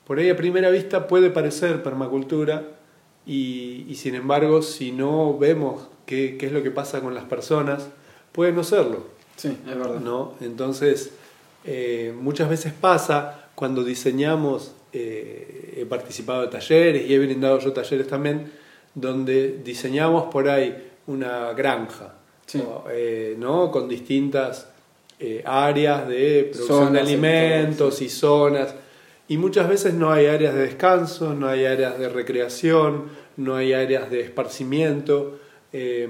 Por 0.08 0.20
ahí 0.20 0.30
a 0.30 0.36
primera 0.36 0.70
vista 0.70 1.08
puede 1.08 1.30
parecer 1.30 1.84
permacultura, 1.84 2.64
y, 3.26 3.94
sin 3.96 4.16
embargo, 4.16 4.62
si 4.62 4.92
no 4.92 5.38
vemos 5.38 5.88
qué, 6.06 6.38
qué, 6.40 6.48
es 6.48 6.52
lo 6.52 6.64
que 6.64 6.72
pasa 6.72 7.02
con 7.02 7.14
las 7.14 7.26
personas, 7.26 7.88
puede 8.32 8.52
no 8.52 8.64
serlo. 8.64 9.06
Sí, 9.36 9.50
es 9.68 9.78
verdad. 9.78 10.00
¿no? 10.00 10.34
Entonces, 10.42 11.12
eh, 11.66 12.14
muchas 12.20 12.50
veces 12.50 12.74
pasa 12.74 13.50
cuando 13.56 13.84
diseñamos, 13.84 14.74
eh, 14.94 15.76
he 15.78 15.86
participado 15.86 16.42
de 16.42 16.48
talleres 16.48 17.10
y 17.10 17.14
he 17.14 17.20
brindado 17.20 17.60
yo 17.60 17.72
talleres 17.74 18.08
también, 18.08 18.52
donde 18.96 19.60
diseñamos 19.64 20.32
por 20.32 20.50
ahí 20.50 20.90
una 21.08 21.54
granja, 21.54 22.16
eh, 22.90 23.36
¿no? 23.38 23.72
con 23.72 23.88
distintas 23.88 24.68
áreas 25.46 26.08
de 26.08 26.50
producción 26.52 26.94
de 26.94 27.00
alimentos 27.00 28.02
y 28.02 28.10
zonas 28.10 28.74
y 29.32 29.38
muchas 29.38 29.70
veces 29.70 29.94
no 29.94 30.12
hay 30.12 30.26
áreas 30.26 30.54
de 30.54 30.64
descanso, 30.64 31.34
no 31.34 31.48
hay 31.48 31.64
áreas 31.64 31.98
de 31.98 32.10
recreación, 32.10 33.06
no 33.38 33.56
hay 33.56 33.72
áreas 33.72 34.12
de 34.12 34.20
esparcimiento. 34.20 35.40
Eh, 35.72 36.10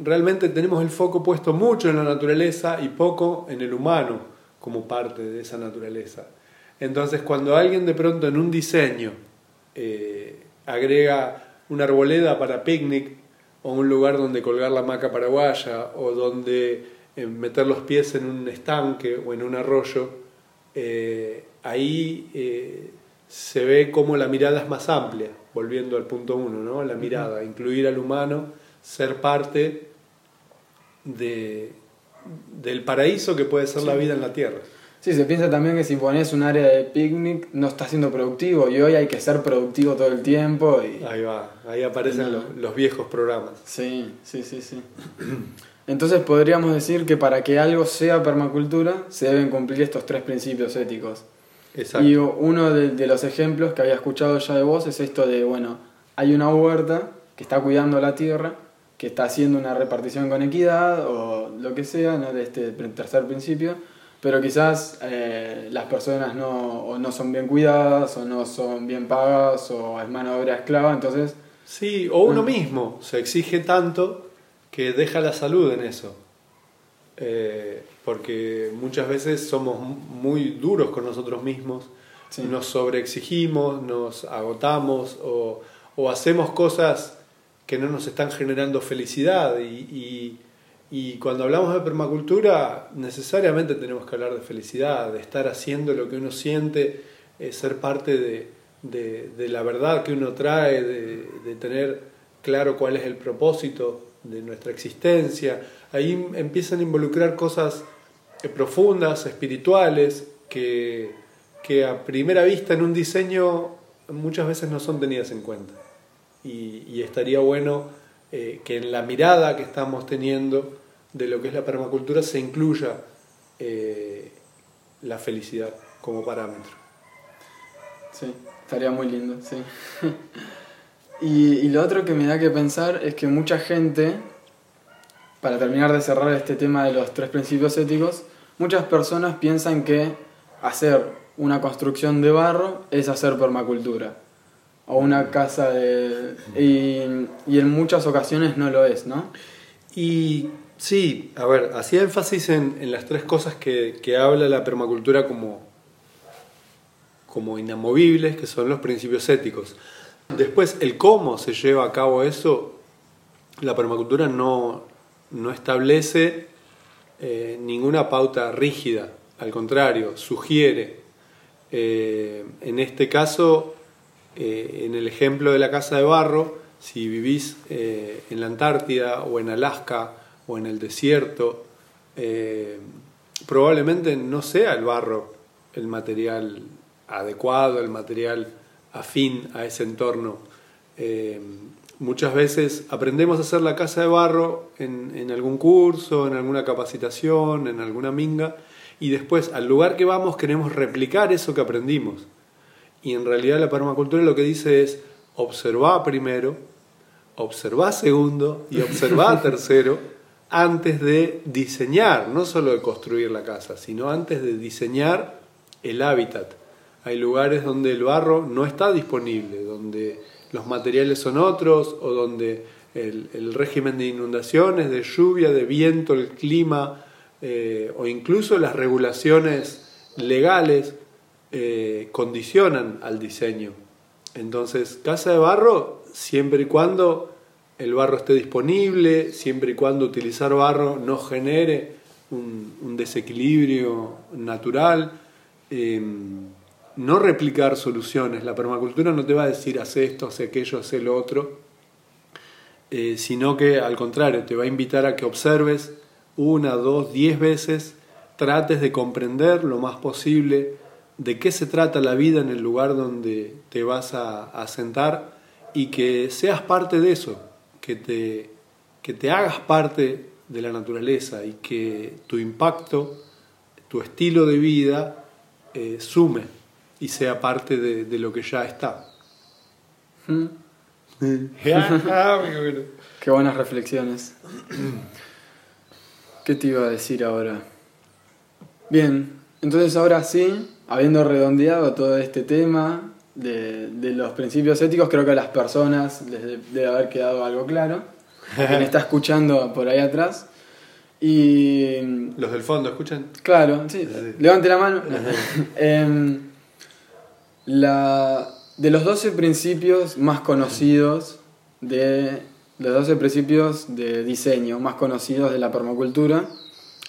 realmente 0.00 0.48
tenemos 0.50 0.80
el 0.80 0.90
foco 0.90 1.24
puesto 1.24 1.52
mucho 1.52 1.90
en 1.90 1.96
la 1.96 2.04
naturaleza 2.04 2.78
y 2.80 2.90
poco 2.90 3.48
en 3.50 3.60
el 3.62 3.74
humano 3.74 4.20
como 4.60 4.86
parte 4.86 5.22
de 5.22 5.40
esa 5.40 5.58
naturaleza. 5.58 6.28
Entonces 6.78 7.22
cuando 7.22 7.56
alguien 7.56 7.84
de 7.84 7.94
pronto 7.94 8.28
en 8.28 8.36
un 8.36 8.48
diseño 8.48 9.10
eh, 9.74 10.40
agrega 10.66 11.62
una 11.68 11.82
arboleda 11.82 12.38
para 12.38 12.62
picnic 12.62 13.10
o 13.64 13.72
un 13.72 13.88
lugar 13.88 14.18
donde 14.18 14.40
colgar 14.40 14.70
la 14.70 14.84
maca 14.84 15.10
paraguaya 15.10 15.90
o 15.96 16.12
donde 16.12 16.86
eh, 17.16 17.26
meter 17.26 17.66
los 17.66 17.78
pies 17.78 18.14
en 18.14 18.26
un 18.26 18.46
estanque 18.46 19.16
o 19.16 19.34
en 19.34 19.42
un 19.42 19.56
arroyo, 19.56 20.10
ahí 21.62 22.30
eh, 22.34 22.90
se 23.28 23.64
ve 23.64 23.90
como 23.90 24.16
la 24.16 24.28
mirada 24.28 24.62
es 24.62 24.68
más 24.68 24.88
amplia, 24.88 25.30
volviendo 25.54 25.96
al 25.96 26.06
punto 26.06 26.36
uno, 26.36 26.60
¿no? 26.60 26.84
la 26.84 26.94
mirada, 26.94 27.44
incluir 27.44 27.86
al 27.86 27.98
humano, 27.98 28.46
ser 28.82 29.20
parte 29.20 29.88
de, 31.04 31.72
del 32.60 32.84
paraíso 32.84 33.36
que 33.36 33.44
puede 33.44 33.66
ser 33.66 33.82
la 33.82 33.94
vida 33.94 34.14
en 34.14 34.20
la 34.20 34.32
Tierra. 34.32 34.58
Sí, 35.00 35.14
se 35.14 35.24
piensa 35.24 35.48
también 35.48 35.76
que 35.76 35.84
si 35.84 35.96
pones 35.96 36.34
un 36.34 36.42
área 36.42 36.66
de 36.66 36.84
picnic 36.84 37.48
no 37.54 37.68
está 37.68 37.88
siendo 37.88 38.10
productivo 38.10 38.68
y 38.68 38.82
hoy 38.82 38.96
hay 38.96 39.06
que 39.06 39.18
ser 39.18 39.42
productivo 39.42 39.94
todo 39.94 40.08
el 40.08 40.20
tiempo. 40.20 40.82
Y... 40.82 41.02
Ahí 41.04 41.22
va, 41.22 41.52
ahí 41.66 41.82
aparecen 41.82 42.30
los, 42.30 42.44
los, 42.56 42.74
viejos 42.74 43.06
programas. 43.06 43.52
Sí, 43.64 44.12
sí, 44.22 44.42
sí, 44.42 44.60
sí. 44.60 44.82
Entonces 45.86 46.20
podríamos 46.20 46.74
decir 46.74 47.06
que 47.06 47.16
para 47.16 47.42
que 47.42 47.58
algo 47.58 47.86
sea 47.86 48.22
permacultura 48.22 49.04
se 49.08 49.26
deben 49.26 49.48
cumplir 49.48 49.80
estos 49.80 50.04
tres 50.04 50.22
principios 50.22 50.76
éticos. 50.76 51.24
Y 51.74 52.16
uno 52.16 52.70
de, 52.70 53.06
los 53.06 53.22
ejemplos 53.24 53.74
que 53.74 53.82
había 53.82 53.94
escuchado 53.94 54.38
ya 54.38 54.54
de 54.54 54.62
vos 54.62 54.86
es 54.86 54.98
esto 55.00 55.26
de, 55.26 55.44
bueno, 55.44 55.78
hay 56.16 56.34
una 56.34 56.52
huerta 56.52 57.10
que 57.36 57.44
está 57.44 57.60
cuidando 57.60 58.00
la 58.00 58.14
tierra, 58.14 58.54
que 58.98 59.06
está 59.06 59.24
haciendo 59.24 59.58
una 59.58 59.74
repartición 59.74 60.28
con 60.28 60.42
equidad 60.42 61.06
o 61.06 61.48
lo 61.48 61.74
que 61.74 61.84
sea, 61.84 62.18
¿no? 62.18 62.32
de 62.32 62.42
este 62.42 62.72
tercer 62.72 63.24
principio, 63.26 63.76
pero 64.20 64.40
quizás 64.40 64.98
eh, 65.02 65.68
las 65.70 65.84
personas 65.84 66.34
no, 66.34 66.84
o 66.84 66.98
no 66.98 67.12
son 67.12 67.32
bien 67.32 67.46
cuidadas 67.46 68.16
o 68.16 68.24
no 68.24 68.44
son 68.44 68.86
bien 68.86 69.06
pagas 69.06 69.70
o 69.70 70.00
es 70.00 70.08
mano 70.08 70.34
de 70.34 70.42
obra 70.42 70.56
esclava, 70.56 70.92
entonces... 70.92 71.34
Sí, 71.64 72.08
o 72.12 72.24
uno 72.24 72.42
mm. 72.42 72.46
mismo 72.46 72.98
se 73.00 73.20
exige 73.20 73.60
tanto 73.60 74.28
que 74.72 74.92
deja 74.92 75.20
la 75.20 75.32
salud 75.32 75.72
en 75.72 75.84
eso. 75.84 76.16
Eh, 77.16 77.84
porque 78.10 78.72
muchas 78.74 79.08
veces 79.08 79.48
somos 79.48 79.78
muy 79.78 80.58
duros 80.60 80.90
con 80.90 81.04
nosotros 81.04 81.44
mismos, 81.44 81.84
nos 82.50 82.66
sobreexigimos, 82.66 83.80
nos 83.84 84.24
agotamos 84.24 85.16
o, 85.22 85.62
hacemos 86.10 86.50
cosas 86.50 87.18
que 87.66 87.78
no 87.78 87.88
nos 87.88 88.08
están 88.08 88.32
generando 88.32 88.80
felicidad 88.80 89.60
y, 89.60 90.40
cuando 91.20 91.44
hablamos 91.44 91.72
de 91.72 91.82
permacultura 91.82 92.90
necesariamente 92.96 93.76
tenemos 93.76 94.04
que 94.06 94.16
hablar 94.16 94.34
de 94.34 94.40
felicidad, 94.40 95.12
de 95.12 95.20
estar 95.20 95.46
haciendo 95.46 95.94
lo 95.94 96.08
que 96.08 96.16
uno 96.16 96.32
siente, 96.32 97.04
eh, 97.38 97.52
ser 97.52 97.76
parte 97.76 98.18
de, 98.82 99.48
la 99.48 99.62
verdad 99.62 100.02
que 100.02 100.14
uno 100.14 100.32
trae, 100.32 100.82
de 100.82 101.54
tener 101.60 102.02
claro 102.42 102.76
cuál 102.76 102.96
es 102.96 103.04
el 103.04 103.14
propósito 103.14 104.04
de 104.24 104.42
nuestra 104.42 104.72
existencia. 104.72 105.60
Ahí 105.92 106.26
empiezan 106.34 106.80
a 106.80 106.82
involucrar 106.82 107.36
cosas 107.36 107.84
profundas, 108.48 109.26
espirituales, 109.26 110.28
que, 110.48 111.12
que 111.62 111.84
a 111.84 112.04
primera 112.04 112.44
vista 112.44 112.74
en 112.74 112.82
un 112.82 112.94
diseño 112.94 113.76
muchas 114.08 114.46
veces 114.46 114.70
no 114.70 114.80
son 114.80 115.00
tenidas 115.00 115.30
en 115.30 115.42
cuenta. 115.42 115.74
Y, 116.42 117.02
estaría 117.02 117.38
bueno 117.40 117.88
eh, 118.32 118.60
que 118.64 118.76
en 118.76 118.92
la 118.92 119.02
mirada 119.02 119.56
que 119.56 119.62
estamos 119.62 120.06
teniendo 120.06 120.78
de 121.12 121.26
lo 121.26 121.42
que 121.42 121.48
es 121.48 121.54
la 121.54 121.64
permacultura 121.64 122.22
se 122.22 122.38
incluya 122.38 122.96
eh, 123.58 124.32
la 125.02 125.18
felicidad 125.18 125.74
como 126.00 126.24
parámetro. 126.24 126.72
Sí, 128.12 128.32
estaría 128.64 128.90
muy 128.90 129.08
lindo, 129.08 129.38
sí. 129.42 129.62
y, 131.20 131.58
y 131.58 131.68
lo 131.68 131.82
otro 131.82 132.04
que 132.04 132.14
me 132.14 132.26
da 132.26 132.38
que 132.38 132.50
pensar 132.50 133.00
es 133.02 133.14
que 133.14 133.26
mucha 133.26 133.58
gente, 133.58 134.14
para 135.40 135.58
terminar 135.58 135.92
de 135.92 136.00
cerrar 136.00 136.32
este 136.32 136.56
tema 136.56 136.84
de 136.84 136.92
los 136.92 137.12
tres 137.14 137.30
principios 137.30 137.76
éticos, 137.78 138.24
Muchas 138.60 138.84
personas 138.84 139.36
piensan 139.36 139.84
que 139.84 140.12
hacer 140.60 141.02
una 141.38 141.62
construcción 141.62 142.20
de 142.20 142.30
barro 142.30 142.82
es 142.90 143.08
hacer 143.08 143.38
permacultura 143.38 144.18
o 144.86 144.98
una 144.98 145.30
casa 145.30 145.70
de... 145.70 146.36
Y, 146.54 147.58
en 147.58 147.70
muchas 147.70 148.06
ocasiones 148.06 148.58
no 148.58 148.68
lo 148.68 148.84
es, 148.84 149.06
¿no? 149.06 149.32
Y 149.94 150.50
sí, 150.76 151.32
a 151.36 151.46
ver, 151.46 151.70
hacía 151.74 152.02
énfasis 152.02 152.50
en, 152.50 152.90
las 152.90 153.06
tres 153.06 153.22
cosas 153.22 153.54
que, 153.54 153.98
habla 154.18 154.46
la 154.50 154.62
permacultura 154.62 155.26
como, 155.26 155.62
como 157.24 157.58
inamovibles, 157.58 158.36
que 158.36 158.46
son 158.46 158.68
los 158.68 158.80
principios 158.80 159.26
éticos. 159.30 159.74
Después, 160.36 160.76
el 160.80 160.98
cómo 160.98 161.38
se 161.38 161.54
lleva 161.54 161.86
a 161.86 161.92
cabo 161.92 162.24
eso, 162.24 162.78
la 163.62 163.74
permacultura 163.74 164.28
no, 164.28 164.89
no 165.30 165.50
establece 165.50 166.48
eh, 167.20 167.58
ninguna 167.60 168.08
pauta 168.08 168.50
rígida, 168.50 169.12
al 169.38 169.50
contrario, 169.50 170.16
sugiere. 170.16 171.00
Eh, 171.70 172.44
en 172.62 172.78
este 172.78 173.08
caso, 173.08 173.74
eh, 174.36 174.84
en 174.84 174.94
el 174.94 175.06
ejemplo 175.06 175.52
de 175.52 175.58
la 175.58 175.70
casa 175.70 175.98
de 175.98 176.04
barro, 176.04 176.58
si 176.80 177.08
vivís 177.08 177.58
en 177.68 178.40
la 178.40 178.46
Antártida 178.46 179.24
o 179.24 179.38
en 179.38 179.50
Alaska 179.50 180.12
o 180.46 180.56
en 180.56 180.64
el 180.64 180.78
desierto, 180.78 181.66
probablemente 183.46 184.16
no 184.16 184.40
sea 184.40 184.72
el 184.72 184.84
barro 184.84 185.34
el 185.74 185.86
material 185.86 186.62
adecuado, 187.06 187.80
el 187.80 187.90
material 187.90 188.48
afín 188.94 189.50
a 189.52 189.66
ese 189.66 189.82
entorno. 189.82 190.38
Muchas 192.00 192.32
veces 192.32 192.86
aprendemos 192.88 193.36
a 193.36 193.42
hacer 193.42 193.60
la 193.60 193.76
casa 193.76 194.00
de 194.00 194.06
barro 194.06 194.70
en, 194.78 195.30
algún 195.30 195.58
curso, 195.58 196.26
en 196.26 196.32
alguna 196.32 196.64
capacitación, 196.64 197.68
en 197.68 197.78
alguna 197.78 198.10
minga, 198.10 198.56
y 199.00 199.10
después 199.10 199.52
al 199.52 199.66
lugar 199.66 199.96
que 199.96 200.06
vamos 200.06 200.38
queremos 200.38 200.74
replicar 200.74 201.30
eso 201.30 201.52
que 201.52 201.60
aprendimos. 201.60 202.26
Y 203.02 203.12
en 203.12 203.26
realidad 203.26 203.60
la 203.60 203.68
permacultura 203.68 204.22
lo 204.22 204.34
que 204.34 204.40
dice 204.40 204.82
es 204.82 204.98
observar 205.36 206.02
primero, 206.02 206.56
observá 207.36 207.92
segundo 207.92 208.66
y 208.70 208.80
observá 208.80 209.42
tercero 209.42 209.98
antes 210.48 211.02
de 211.02 211.42
diseñar, 211.44 212.28
no 212.28 212.46
solo 212.46 212.72
de 212.72 212.80
construir 212.80 213.30
la 213.30 213.42
casa, 213.42 213.76
sino 213.76 214.08
antes 214.08 214.42
de 214.42 214.56
diseñar 214.56 215.38
el 215.82 216.00
hábitat. 216.00 216.54
Hay 217.04 217.18
lugares 217.18 217.62
donde 217.62 217.92
el 217.92 218.04
barro 218.04 218.46
no 218.46 218.64
está 218.64 218.90
disponible, 218.90 219.62
donde 219.64 220.18
los 220.52 220.66
materiales 220.66 221.18
son 221.18 221.38
otros 221.38 221.96
o 222.00 222.12
donde 222.12 222.64
el, 222.94 223.54
régimen 223.54 223.98
de 223.98 224.06
inundaciones, 224.06 224.90
de 224.90 225.02
lluvia, 225.02 225.50
de 225.50 225.64
viento, 225.64 226.14
el 226.14 226.28
clima 226.28 227.04
eh, 227.40 227.92
o 227.96 228.06
incluso 228.06 228.58
las 228.58 228.74
regulaciones 228.74 230.12
legales 230.16 230.94
eh, 231.52 232.08
condicionan 232.12 232.98
al 233.02 233.18
diseño. 233.18 233.72
Entonces, 234.34 234.98
casa 235.02 235.32
de 235.32 235.38
barro, 235.38 236.02
siempre 236.12 236.62
y 236.62 236.66
cuando 236.66 237.34
el 237.78 237.94
barro 237.94 238.18
esté 238.18 238.34
disponible, 238.34 239.32
siempre 239.32 239.72
y 239.72 239.74
cuando 239.74 240.04
utilizar 240.04 240.54
barro 240.54 240.96
no 240.96 241.16
genere 241.16 241.94
un, 242.30 242.96
desequilibrio 242.96 244.16
natural, 244.32 245.12
em, 245.70 246.48
no 246.96 247.18
replicar 247.18 247.76
soluciones. 247.76 248.44
La 248.44 248.54
permacultura 248.54 249.12
no 249.12 249.24
te 249.24 249.34
va 249.34 249.44
a 249.44 249.48
decir 249.48 249.78
haz 249.80 249.96
esto, 249.96 250.26
haz 250.26 250.40
aquello, 250.40 250.78
haz 250.78 250.92
lo 250.94 251.16
otro, 251.16 251.58
eh, 252.90 253.16
sino 253.18 253.56
que 253.56 253.78
al 253.78 253.96
contrario, 253.96 254.44
te 254.44 254.56
va 254.56 254.64
a 254.64 254.66
invitar 254.66 255.06
a 255.06 255.16
que 255.16 255.24
observes 255.24 255.94
una, 256.36 256.72
dos, 256.72 257.12
diez 257.12 257.38
veces, 257.38 257.94
trates 258.36 258.80
de 258.80 258.92
comprender 258.92 259.64
lo 259.64 259.78
más 259.78 259.96
posible 259.96 260.76
de 261.18 261.38
qué 261.38 261.52
se 261.52 261.66
trata 261.66 262.00
la 262.00 262.14
vida 262.14 262.40
en 262.40 262.48
el 262.48 262.60
lugar 262.60 262.96
donde 262.96 263.54
te 263.68 263.82
vas 263.82 264.14
a, 264.14 264.66
sentar 264.66 265.38
y 265.74 265.86
que 265.86 266.30
seas 266.30 266.62
parte 266.62 266.98
de 267.00 267.12
eso, 267.12 267.38
que 267.82 267.96
te, 267.96 268.50
que 269.02 269.12
te 269.12 269.30
hagas 269.30 269.60
parte 269.60 270.30
de 270.48 270.62
la 270.62 270.72
naturaleza 270.72 271.44
y 271.44 271.58
que 271.60 272.14
tu 272.26 272.38
impacto, 272.38 273.22
tu 273.88 274.00
estilo 274.00 274.46
de 274.46 274.58
vida 274.58 275.24
eh, 275.74 275.98
sume 276.00 276.59
y 277.00 277.08
sea 277.08 277.40
parte 277.40 277.78
de, 277.78 278.18
lo 278.18 278.32
que 278.32 278.42
ya 278.42 278.64
está. 278.64 279.06
Mm. 280.26 280.46
Qué 283.20 283.30
buenas 283.30 283.56
reflexiones. 283.56 284.34
¿Qué 286.44 286.54
te 286.54 286.68
iba 286.68 286.84
a 286.84 286.90
decir 286.90 287.24
ahora? 287.24 287.62
Bien, 288.90 289.32
entonces 289.62 289.96
ahora 289.96 290.22
sí, 290.24 290.68
habiendo 290.88 291.24
redondeado 291.24 291.94
todo 291.94 292.18
este 292.18 292.42
tema 292.42 293.12
de, 293.34 293.90
los 294.14 294.32
principios 294.32 294.80
éticos, 294.82 295.08
creo 295.08 295.24
que 295.24 295.30
a 295.32 295.34
las 295.34 295.48
personas 295.48 296.22
les 296.28 296.72
debe 296.72 296.86
haber 296.86 297.08
quedado 297.08 297.44
algo 297.44 297.66
claro. 297.66 298.02
Quien 298.56 298.82
está 298.82 298.98
escuchando 298.98 299.72
por 299.72 299.88
ahí 299.88 300.00
atrás. 300.00 300.48
Y. 301.20 302.30
¿Los 302.36 302.52
del 302.52 302.62
fondo 302.62 302.88
escuchan? 302.90 303.26
Claro, 303.42 303.84
sí. 303.88 304.08
Levante 304.38 304.68
la 304.68 304.78
mano. 304.78 305.02
Em, 305.76 306.49
la, 307.70 308.48
de 308.76 308.90
los 308.90 309.04
12 309.04 309.32
principios 309.32 310.18
más 310.18 310.40
conocidos 310.40 311.40
de. 311.80 312.42
Los 312.78 312.94
12 312.94 313.16
principios 313.16 313.94
de 313.94 314.24
diseño 314.24 314.80
más 314.80 314.94
conocidos 314.94 315.52
de 315.52 315.58
la 315.58 315.70
permacultura, 315.70 316.48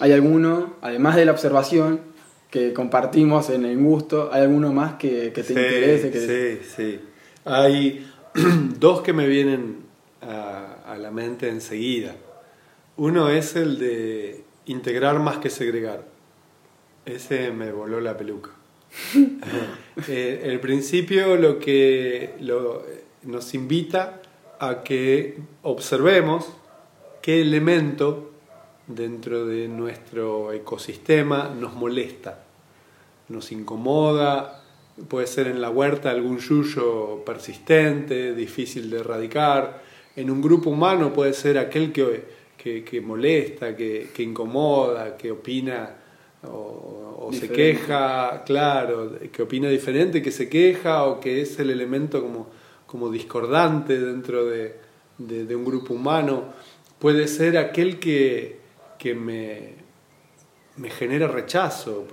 hay 0.02 0.12
alguno, 0.12 0.76
además 0.82 1.16
de 1.16 1.24
la 1.24 1.32
observación, 1.32 2.02
que 2.50 2.74
compartimos 2.74 3.50
en 3.50 3.64
el 3.64 3.78
gusto, 3.78 4.30
¿hay 4.34 4.42
alguno 4.42 4.74
más 4.74 4.96
que, 4.96 5.30
te 5.30 5.40
interese? 5.40 6.12
Que... 6.12 6.60
Sí, 6.60 6.70
sí. 6.76 7.00
Hay 7.46 8.06
dos 8.80 9.02
que 9.02 9.14
me 9.14 9.28
vienen 9.28 9.78
a, 10.22 10.98
la 11.00 11.10
mente 11.10 11.48
enseguida. 11.48 12.16
Uno 12.98 13.30
es 13.30 13.56
el 13.56 13.80
de 13.80 14.44
integrar 14.66 15.20
más 15.20 15.38
que 15.38 15.50
segregar. 15.50 16.04
Ese 17.06 17.52
me 17.52 17.72
voló 17.72 18.02
la 18.02 18.18
peluca. 18.18 18.52
Eh, 20.08 20.44
el 20.46 20.60
principio 20.62 21.36
lo 21.36 21.60
que 21.60 22.34
nos 23.24 23.54
invita 23.54 24.22
a 24.58 24.84
que 24.84 25.38
observemos 25.64 26.50
qué 27.22 27.42
elemento 27.42 28.32
dentro 28.88 29.46
de 29.46 29.68
nuestro 29.68 30.54
ecosistema 30.54 31.54
nos 31.54 31.74
molesta, 31.74 32.46
nos 33.28 33.52
incomoda, 33.52 34.64
puede 35.08 35.28
ser 35.28 35.48
en 35.48 35.62
la 35.62 35.70
huerta 35.70 36.10
algún 36.10 36.40
yuyo 36.40 37.24
persistente, 37.26 38.34
difícil 38.34 38.90
de 38.90 39.00
erradicar, 39.00 39.82
en 40.16 40.30
un 40.30 40.42
grupo 40.42 40.70
humano 40.70 41.14
puede 41.14 41.34
ser 41.34 41.58
aquel 41.58 41.92
que, 41.92 42.24
que, 42.58 43.02
molesta, 43.02 43.76
que, 43.76 44.10
que, 44.14 44.24
incomoda, 44.24 45.18
que 45.18 45.32
opina 45.32 46.01
o, 46.44 47.30
se 47.32 47.50
queja, 47.50 48.44
claro, 48.46 49.18
que 49.32 49.42
opina 49.42 49.70
diferente, 49.70 50.22
que 50.22 50.32
se 50.32 50.50
queja 50.50 51.06
o 51.06 51.20
que 51.20 51.42
es 51.42 51.58
el 51.60 51.70
elemento 51.70 52.22
como, 52.22 52.50
como 52.86 53.10
discordante 53.10 53.98
dentro 54.00 54.46
de, 54.46 54.76
de 55.18 55.56
un 55.56 55.64
grupo 55.64 55.94
humano, 55.94 56.54
puede 57.00 57.28
ser 57.28 57.58
aquel 57.58 58.00
que, 58.00 58.60
que 58.98 59.16
me, 59.16 59.76
me 60.78 60.90
genera 60.90 61.28
rechazo. 61.28 62.08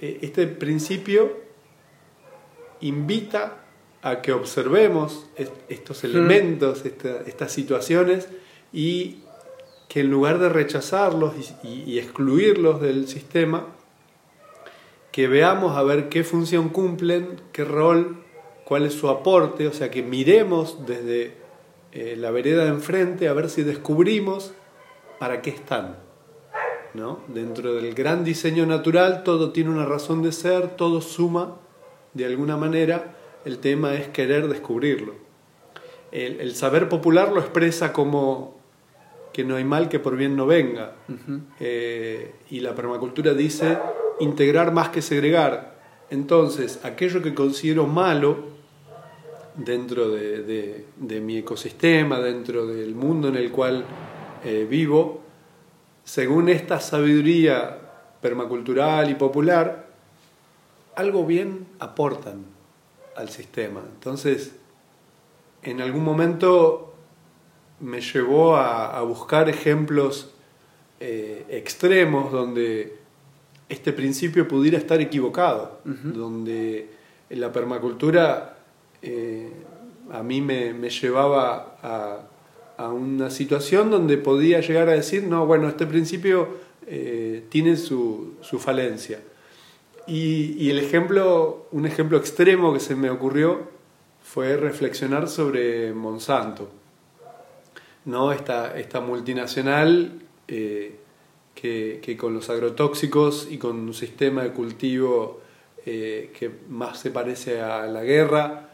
E, 0.00 0.18
este 0.22 0.46
principio 0.46 1.48
invita 2.80 3.64
a 4.02 4.22
que 4.22 4.32
observemos 4.32 5.26
estos 5.68 6.04
elementos, 6.04 6.84
estas 6.84 7.52
situaciones 7.52 8.28
y 8.72 9.18
que 9.88 10.00
en 10.00 10.10
lugar 10.10 10.38
de 10.38 10.48
rechazarlos 10.48 11.34
y, 11.62 11.98
excluirlos 11.98 12.80
del 12.80 13.08
sistema, 13.08 13.66
que 15.10 15.26
veamos 15.26 15.76
a 15.76 15.82
ver 15.82 16.08
qué 16.08 16.22
función 16.24 16.68
cumplen, 16.68 17.40
qué 17.52 17.64
rol, 17.64 18.22
cuál 18.64 18.84
es 18.84 18.92
su 18.92 19.08
aporte, 19.08 19.66
o 19.66 19.72
sea, 19.72 19.90
que 19.90 20.02
miremos 20.02 20.86
desde 20.86 21.34
eh, 21.92 22.16
la 22.16 22.30
vereda 22.30 22.64
de 22.64 22.70
enfrente 22.70 23.28
a 23.28 23.32
ver 23.32 23.48
si 23.48 23.62
descubrimos 23.62 24.52
para 25.18 25.40
qué 25.40 25.50
están. 25.50 25.96
¿no? 26.94 27.20
Dentro 27.28 27.74
del 27.74 27.94
gran 27.94 28.24
diseño 28.24 28.66
natural 28.66 29.22
todo 29.22 29.52
tiene 29.52 29.70
una 29.70 29.86
razón 29.86 30.22
de 30.22 30.32
ser, 30.32 30.76
todo 30.76 31.00
suma 31.00 31.56
de 32.14 32.26
alguna 32.26 32.56
manera, 32.56 33.14
el 33.44 33.58
tema 33.58 33.94
es 33.94 34.08
querer 34.08 34.48
descubrirlo. 34.48 35.14
El, 36.10 36.54
saber 36.54 36.88
popular 36.88 37.32
lo 37.32 37.40
expresa 37.40 37.92
como 37.92 38.57
que 39.38 39.44
no 39.44 39.54
hay 39.54 39.62
mal 39.62 39.88
que 39.88 40.00
por 40.00 40.16
bien 40.16 40.34
no 40.34 40.46
venga. 40.46 40.94
Eh, 41.60 42.34
y 42.50 42.58
la 42.58 42.74
permacultura 42.74 43.34
dice 43.34 43.78
integrar 44.18 44.72
más 44.72 44.88
que 44.88 45.00
segregar. 45.00 45.78
Entonces, 46.10 46.80
aquello 46.82 47.22
que 47.22 47.34
considero 47.34 47.86
malo 47.86 48.46
dentro 49.54 50.08
de 50.08 51.20
mi 51.22 51.36
ecosistema, 51.36 52.18
dentro 52.18 52.66
del 52.66 52.96
mundo 52.96 53.28
en 53.28 53.36
el 53.36 53.52
cual 53.52 53.84
eh, 54.44 54.66
vivo, 54.68 55.20
según 56.02 56.48
esta 56.48 56.80
sabiduría 56.80 57.78
permacultural 58.20 59.08
y 59.08 59.14
popular, 59.14 59.86
algo 60.96 61.24
bien 61.24 61.64
aportan 61.78 62.44
al 63.14 63.28
sistema. 63.28 63.82
Entonces, 63.88 64.56
en 65.62 65.80
algún 65.80 66.02
momento 66.02 66.87
me 67.80 68.00
llevó 68.00 68.56
a, 68.56 69.00
buscar 69.02 69.48
ejemplos 69.48 70.34
eh, 71.00 71.44
extremos 71.48 72.32
donde 72.32 72.96
este 73.68 73.92
principio 73.92 74.48
pudiera 74.48 74.78
estar 74.78 75.00
equivocado, 75.00 75.80
donde 75.84 76.90
la 77.30 77.52
permacultura 77.52 78.58
eh, 79.02 79.52
a 80.10 80.22
mí 80.22 80.40
me 80.40 80.90
llevaba 80.90 81.78
a, 81.82 82.28
a 82.78 82.88
una 82.90 83.28
situación 83.28 83.90
donde 83.90 84.16
podía 84.16 84.60
llegar 84.60 84.88
a 84.88 84.92
decir, 84.92 85.24
no, 85.24 85.44
bueno, 85.46 85.68
este 85.68 85.84
principio 85.84 86.48
eh, 86.86 87.44
tiene 87.50 87.76
su, 87.76 88.36
falencia. 88.58 89.20
Y, 90.06 90.70
el 90.70 90.78
ejemplo, 90.78 91.66
un 91.72 91.84
ejemplo 91.84 92.16
extremo 92.16 92.72
que 92.72 92.80
se 92.80 92.94
me 92.94 93.10
ocurrió 93.10 93.68
fue 94.22 94.56
reflexionar 94.56 95.28
sobre 95.28 95.92
Monsanto, 95.92 96.70
¿no? 98.08 98.32
esta, 98.32 98.76
esta 98.78 99.00
multinacional 99.00 100.20
eh, 100.48 100.96
que, 101.54 102.16
con 102.18 102.34
los 102.34 102.50
agrotóxicos 102.50 103.48
y 103.50 103.58
con 103.58 103.76
un 103.78 103.94
sistema 103.94 104.42
de 104.42 104.50
cultivo 104.50 105.40
eh, 105.86 106.32
que 106.38 106.50
más 106.68 106.98
se 106.98 107.10
parece 107.10 107.60
a 107.60 107.86
la 107.86 108.02
guerra, 108.02 108.70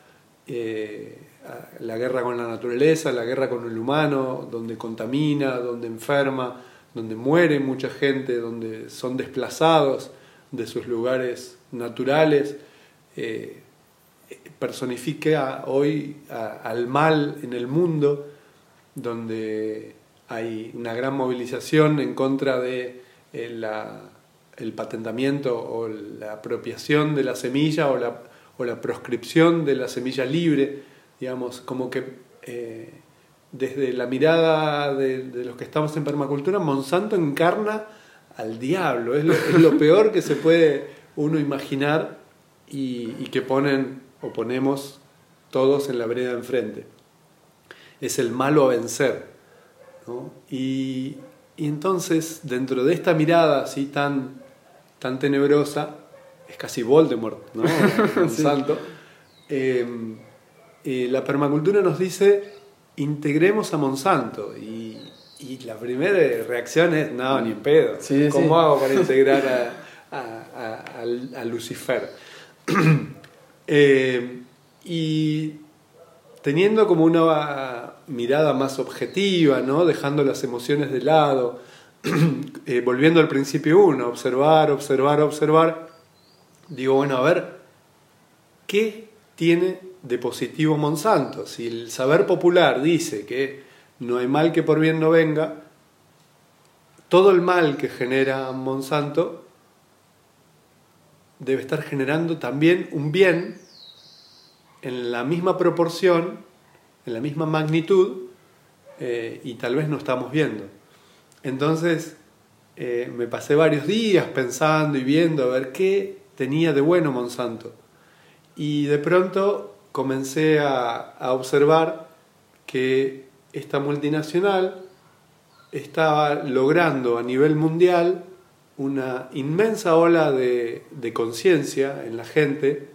la 1.81 1.97
guerra 1.97 2.23
con 2.23 2.37
la 2.37 2.47
naturaleza, 2.47 3.13
la 3.13 3.25
guerra 3.25 3.49
con 3.49 3.67
el 3.67 3.77
humano, 3.77 4.49
donde 4.51 4.77
contamina, 4.77 5.59
donde 5.59 5.87
enferma, 5.87 6.61
donde 6.95 7.17
muere 7.17 7.59
mucha 7.59 7.91
gente, 7.91 8.37
donde 8.37 8.89
son 8.89 9.17
desplazados 9.17 10.11
de 10.53 10.67
sus 10.67 10.87
lugares 10.87 11.59
naturales, 11.73 12.57
eh, 13.17 13.61
personifica 14.59 15.65
hoy 15.67 16.17
al 16.31 16.87
mal 16.87 17.39
en 17.43 17.53
el 17.53 17.67
mundo 17.67 18.34
donde 18.95 19.95
hay 20.29 20.71
una 20.75 20.95
gran 20.95 21.15
movilización 21.15 22.01
en 22.01 22.15
contra 22.15 22.61
de 22.61 23.03
el 23.33 24.73
patentamiento 24.73 25.59
o 25.59 25.89
la 25.89 26.35
apropiación 26.35 27.15
de 27.15 27.25
la 27.25 27.35
semilla 27.35 27.91
o 27.91 27.97
la, 27.99 28.23
o 28.57 28.65
la 28.65 28.81
proscripción 28.81 29.65
de 29.65 29.75
la 29.75 29.89
semilla 29.89 30.25
libre, 30.25 30.83
digamos, 31.19 31.61
como 31.61 31.91
que 31.91 32.05
eh, 32.43 32.91
desde 33.53 33.93
la 33.93 34.07
mirada 34.07 34.95
de, 34.95 35.45
los 35.45 35.57
que 35.57 35.65
estamos 35.65 35.97
en 35.97 36.05
permacultura, 36.05 36.59
Monsanto 36.59 37.17
encarna 37.17 37.85
al 38.37 38.59
diablo, 38.59 39.15
es 39.15 39.25
lo, 39.25 39.79
peor 39.79 40.11
que 40.13 40.23
se 40.23 40.35
puede 40.35 40.89
uno 41.17 41.39
imaginar 41.39 42.19
y, 42.69 43.13
que 43.31 43.43
ponen 43.43 44.03
o 44.23 44.33
ponemos 44.33 45.01
todos 45.51 45.89
en 45.89 45.99
la 45.99 46.07
vereda 46.07 46.33
enfrente. 46.33 46.87
Es 48.01 48.19
el 48.19 48.31
malo 48.31 48.65
a 48.65 48.69
vencer. 48.69 49.27
Y, 50.51 51.17
entonces, 51.57 52.41
dentro 52.43 52.85
de 52.85 52.95
esta 52.95 53.15
mirada 53.15 53.63
así 53.63 53.87
tan, 53.87 54.43
tan 54.99 55.19
tenebrosa, 55.19 55.97
es 56.49 56.57
casi 56.57 56.83
Voldemort, 56.83 57.55
¿no? 57.55 57.65
Monsanto. 58.17 58.79
Em, 59.49 60.17
eh, 60.83 61.09
la 61.11 61.23
permacultura 61.25 61.81
nos 61.81 61.99
dice 61.99 62.55
integremos 62.97 63.73
a 63.75 63.77
Monsanto 63.77 64.55
y, 64.57 65.01
la 65.67 65.77
primera 65.77 66.43
reacción 66.45 66.95
es 66.95 67.13
no, 67.13 67.39
ni 67.41 67.51
en 67.51 67.61
pedo. 67.61 67.99
¿Cómo 68.31 68.59
hago 68.59 68.81
para 68.81 68.95
integrar 69.01 69.73
a, 70.11 71.45
Lucifer? 71.45 72.11
Eh, 73.67 74.41
y 74.85 75.53
teniendo 76.45 76.87
como 76.87 77.05
una 77.05 77.95
mirada 78.07 78.53
más 78.53 78.79
objetiva, 78.79 79.63
¿no? 79.63 79.87
dejando 79.87 80.25
las 80.25 80.45
emociones 80.45 80.93
de 80.93 81.01
lado, 81.01 81.61
eh, 82.67 82.83
volviendo 82.85 83.19
al 83.21 83.29
principio 83.29 83.83
uno, 83.83 84.09
observar, 84.09 84.71
observar, 84.71 85.23
observar, 85.23 85.89
digo, 86.69 86.97
bueno, 86.97 87.17
a 87.17 87.23
ver, 87.23 87.61
¿qué 88.67 89.09
tiene 89.37 89.95
de 90.05 90.19
positivo 90.19 90.77
Monsanto. 90.77 91.47
Si 91.47 91.67
el 91.67 91.91
saber 91.91 92.27
popular 92.27 92.83
dice 92.83 93.25
que 93.25 93.63
no 94.01 94.19
hay 94.19 94.29
mal 94.29 94.53
que 94.53 94.63
por 94.63 94.79
bien 94.79 95.01
no 95.01 95.09
venga, 95.11 95.63
todo 97.09 97.31
el 97.31 97.41
mal 97.41 97.79
que 97.79 97.89
genera 97.89 98.53
Monsanto 98.53 99.47
debe 101.39 101.63
estar 101.63 101.83
generando 101.83 102.37
también 102.37 102.89
un 102.93 103.13
bien 103.13 103.59
en 104.85 105.11
la 105.11 105.25
misma 105.25 105.59
proporción, 105.59 106.39
en 107.07 107.15
la 107.15 107.21
misma 107.21 107.47
magnitud, 107.47 108.29
eh, 109.01 109.41
y 109.43 109.55
tal 109.55 109.75
vez 109.75 109.89
no 109.89 109.97
estamos 109.97 110.31
viendo. 110.31 110.65
Entonces 111.43 112.17
eh, 112.77 113.13
me 113.15 113.27
pasé 113.27 113.55
varios 113.55 113.87
días 113.87 114.27
pensando 114.27 114.99
y 114.99 115.05
viendo 115.05 115.45
a 115.45 115.47
ver 115.47 115.73
qué 115.73 116.19
tenía 116.37 116.73
de 116.73 116.81
bueno 116.81 117.13
Monsanto. 117.13 117.73
Y 118.57 118.87
de 118.87 118.99
pronto 118.99 119.77
comencé 119.93 120.61
a, 120.61 121.15
observar 121.33 122.09
que 122.67 123.27
esta 123.53 123.79
multinacional 123.81 124.83
estaba 125.73 126.35
logrando 126.35 127.19
a 127.19 127.23
nivel 127.23 127.57
mundial 127.57 128.25
una 128.77 129.29
inmensa 129.33 129.97
ola 129.97 130.33
de, 130.33 130.85
conciencia 131.13 132.05
en 132.05 132.17
la 132.17 132.25
gente, 132.25 132.91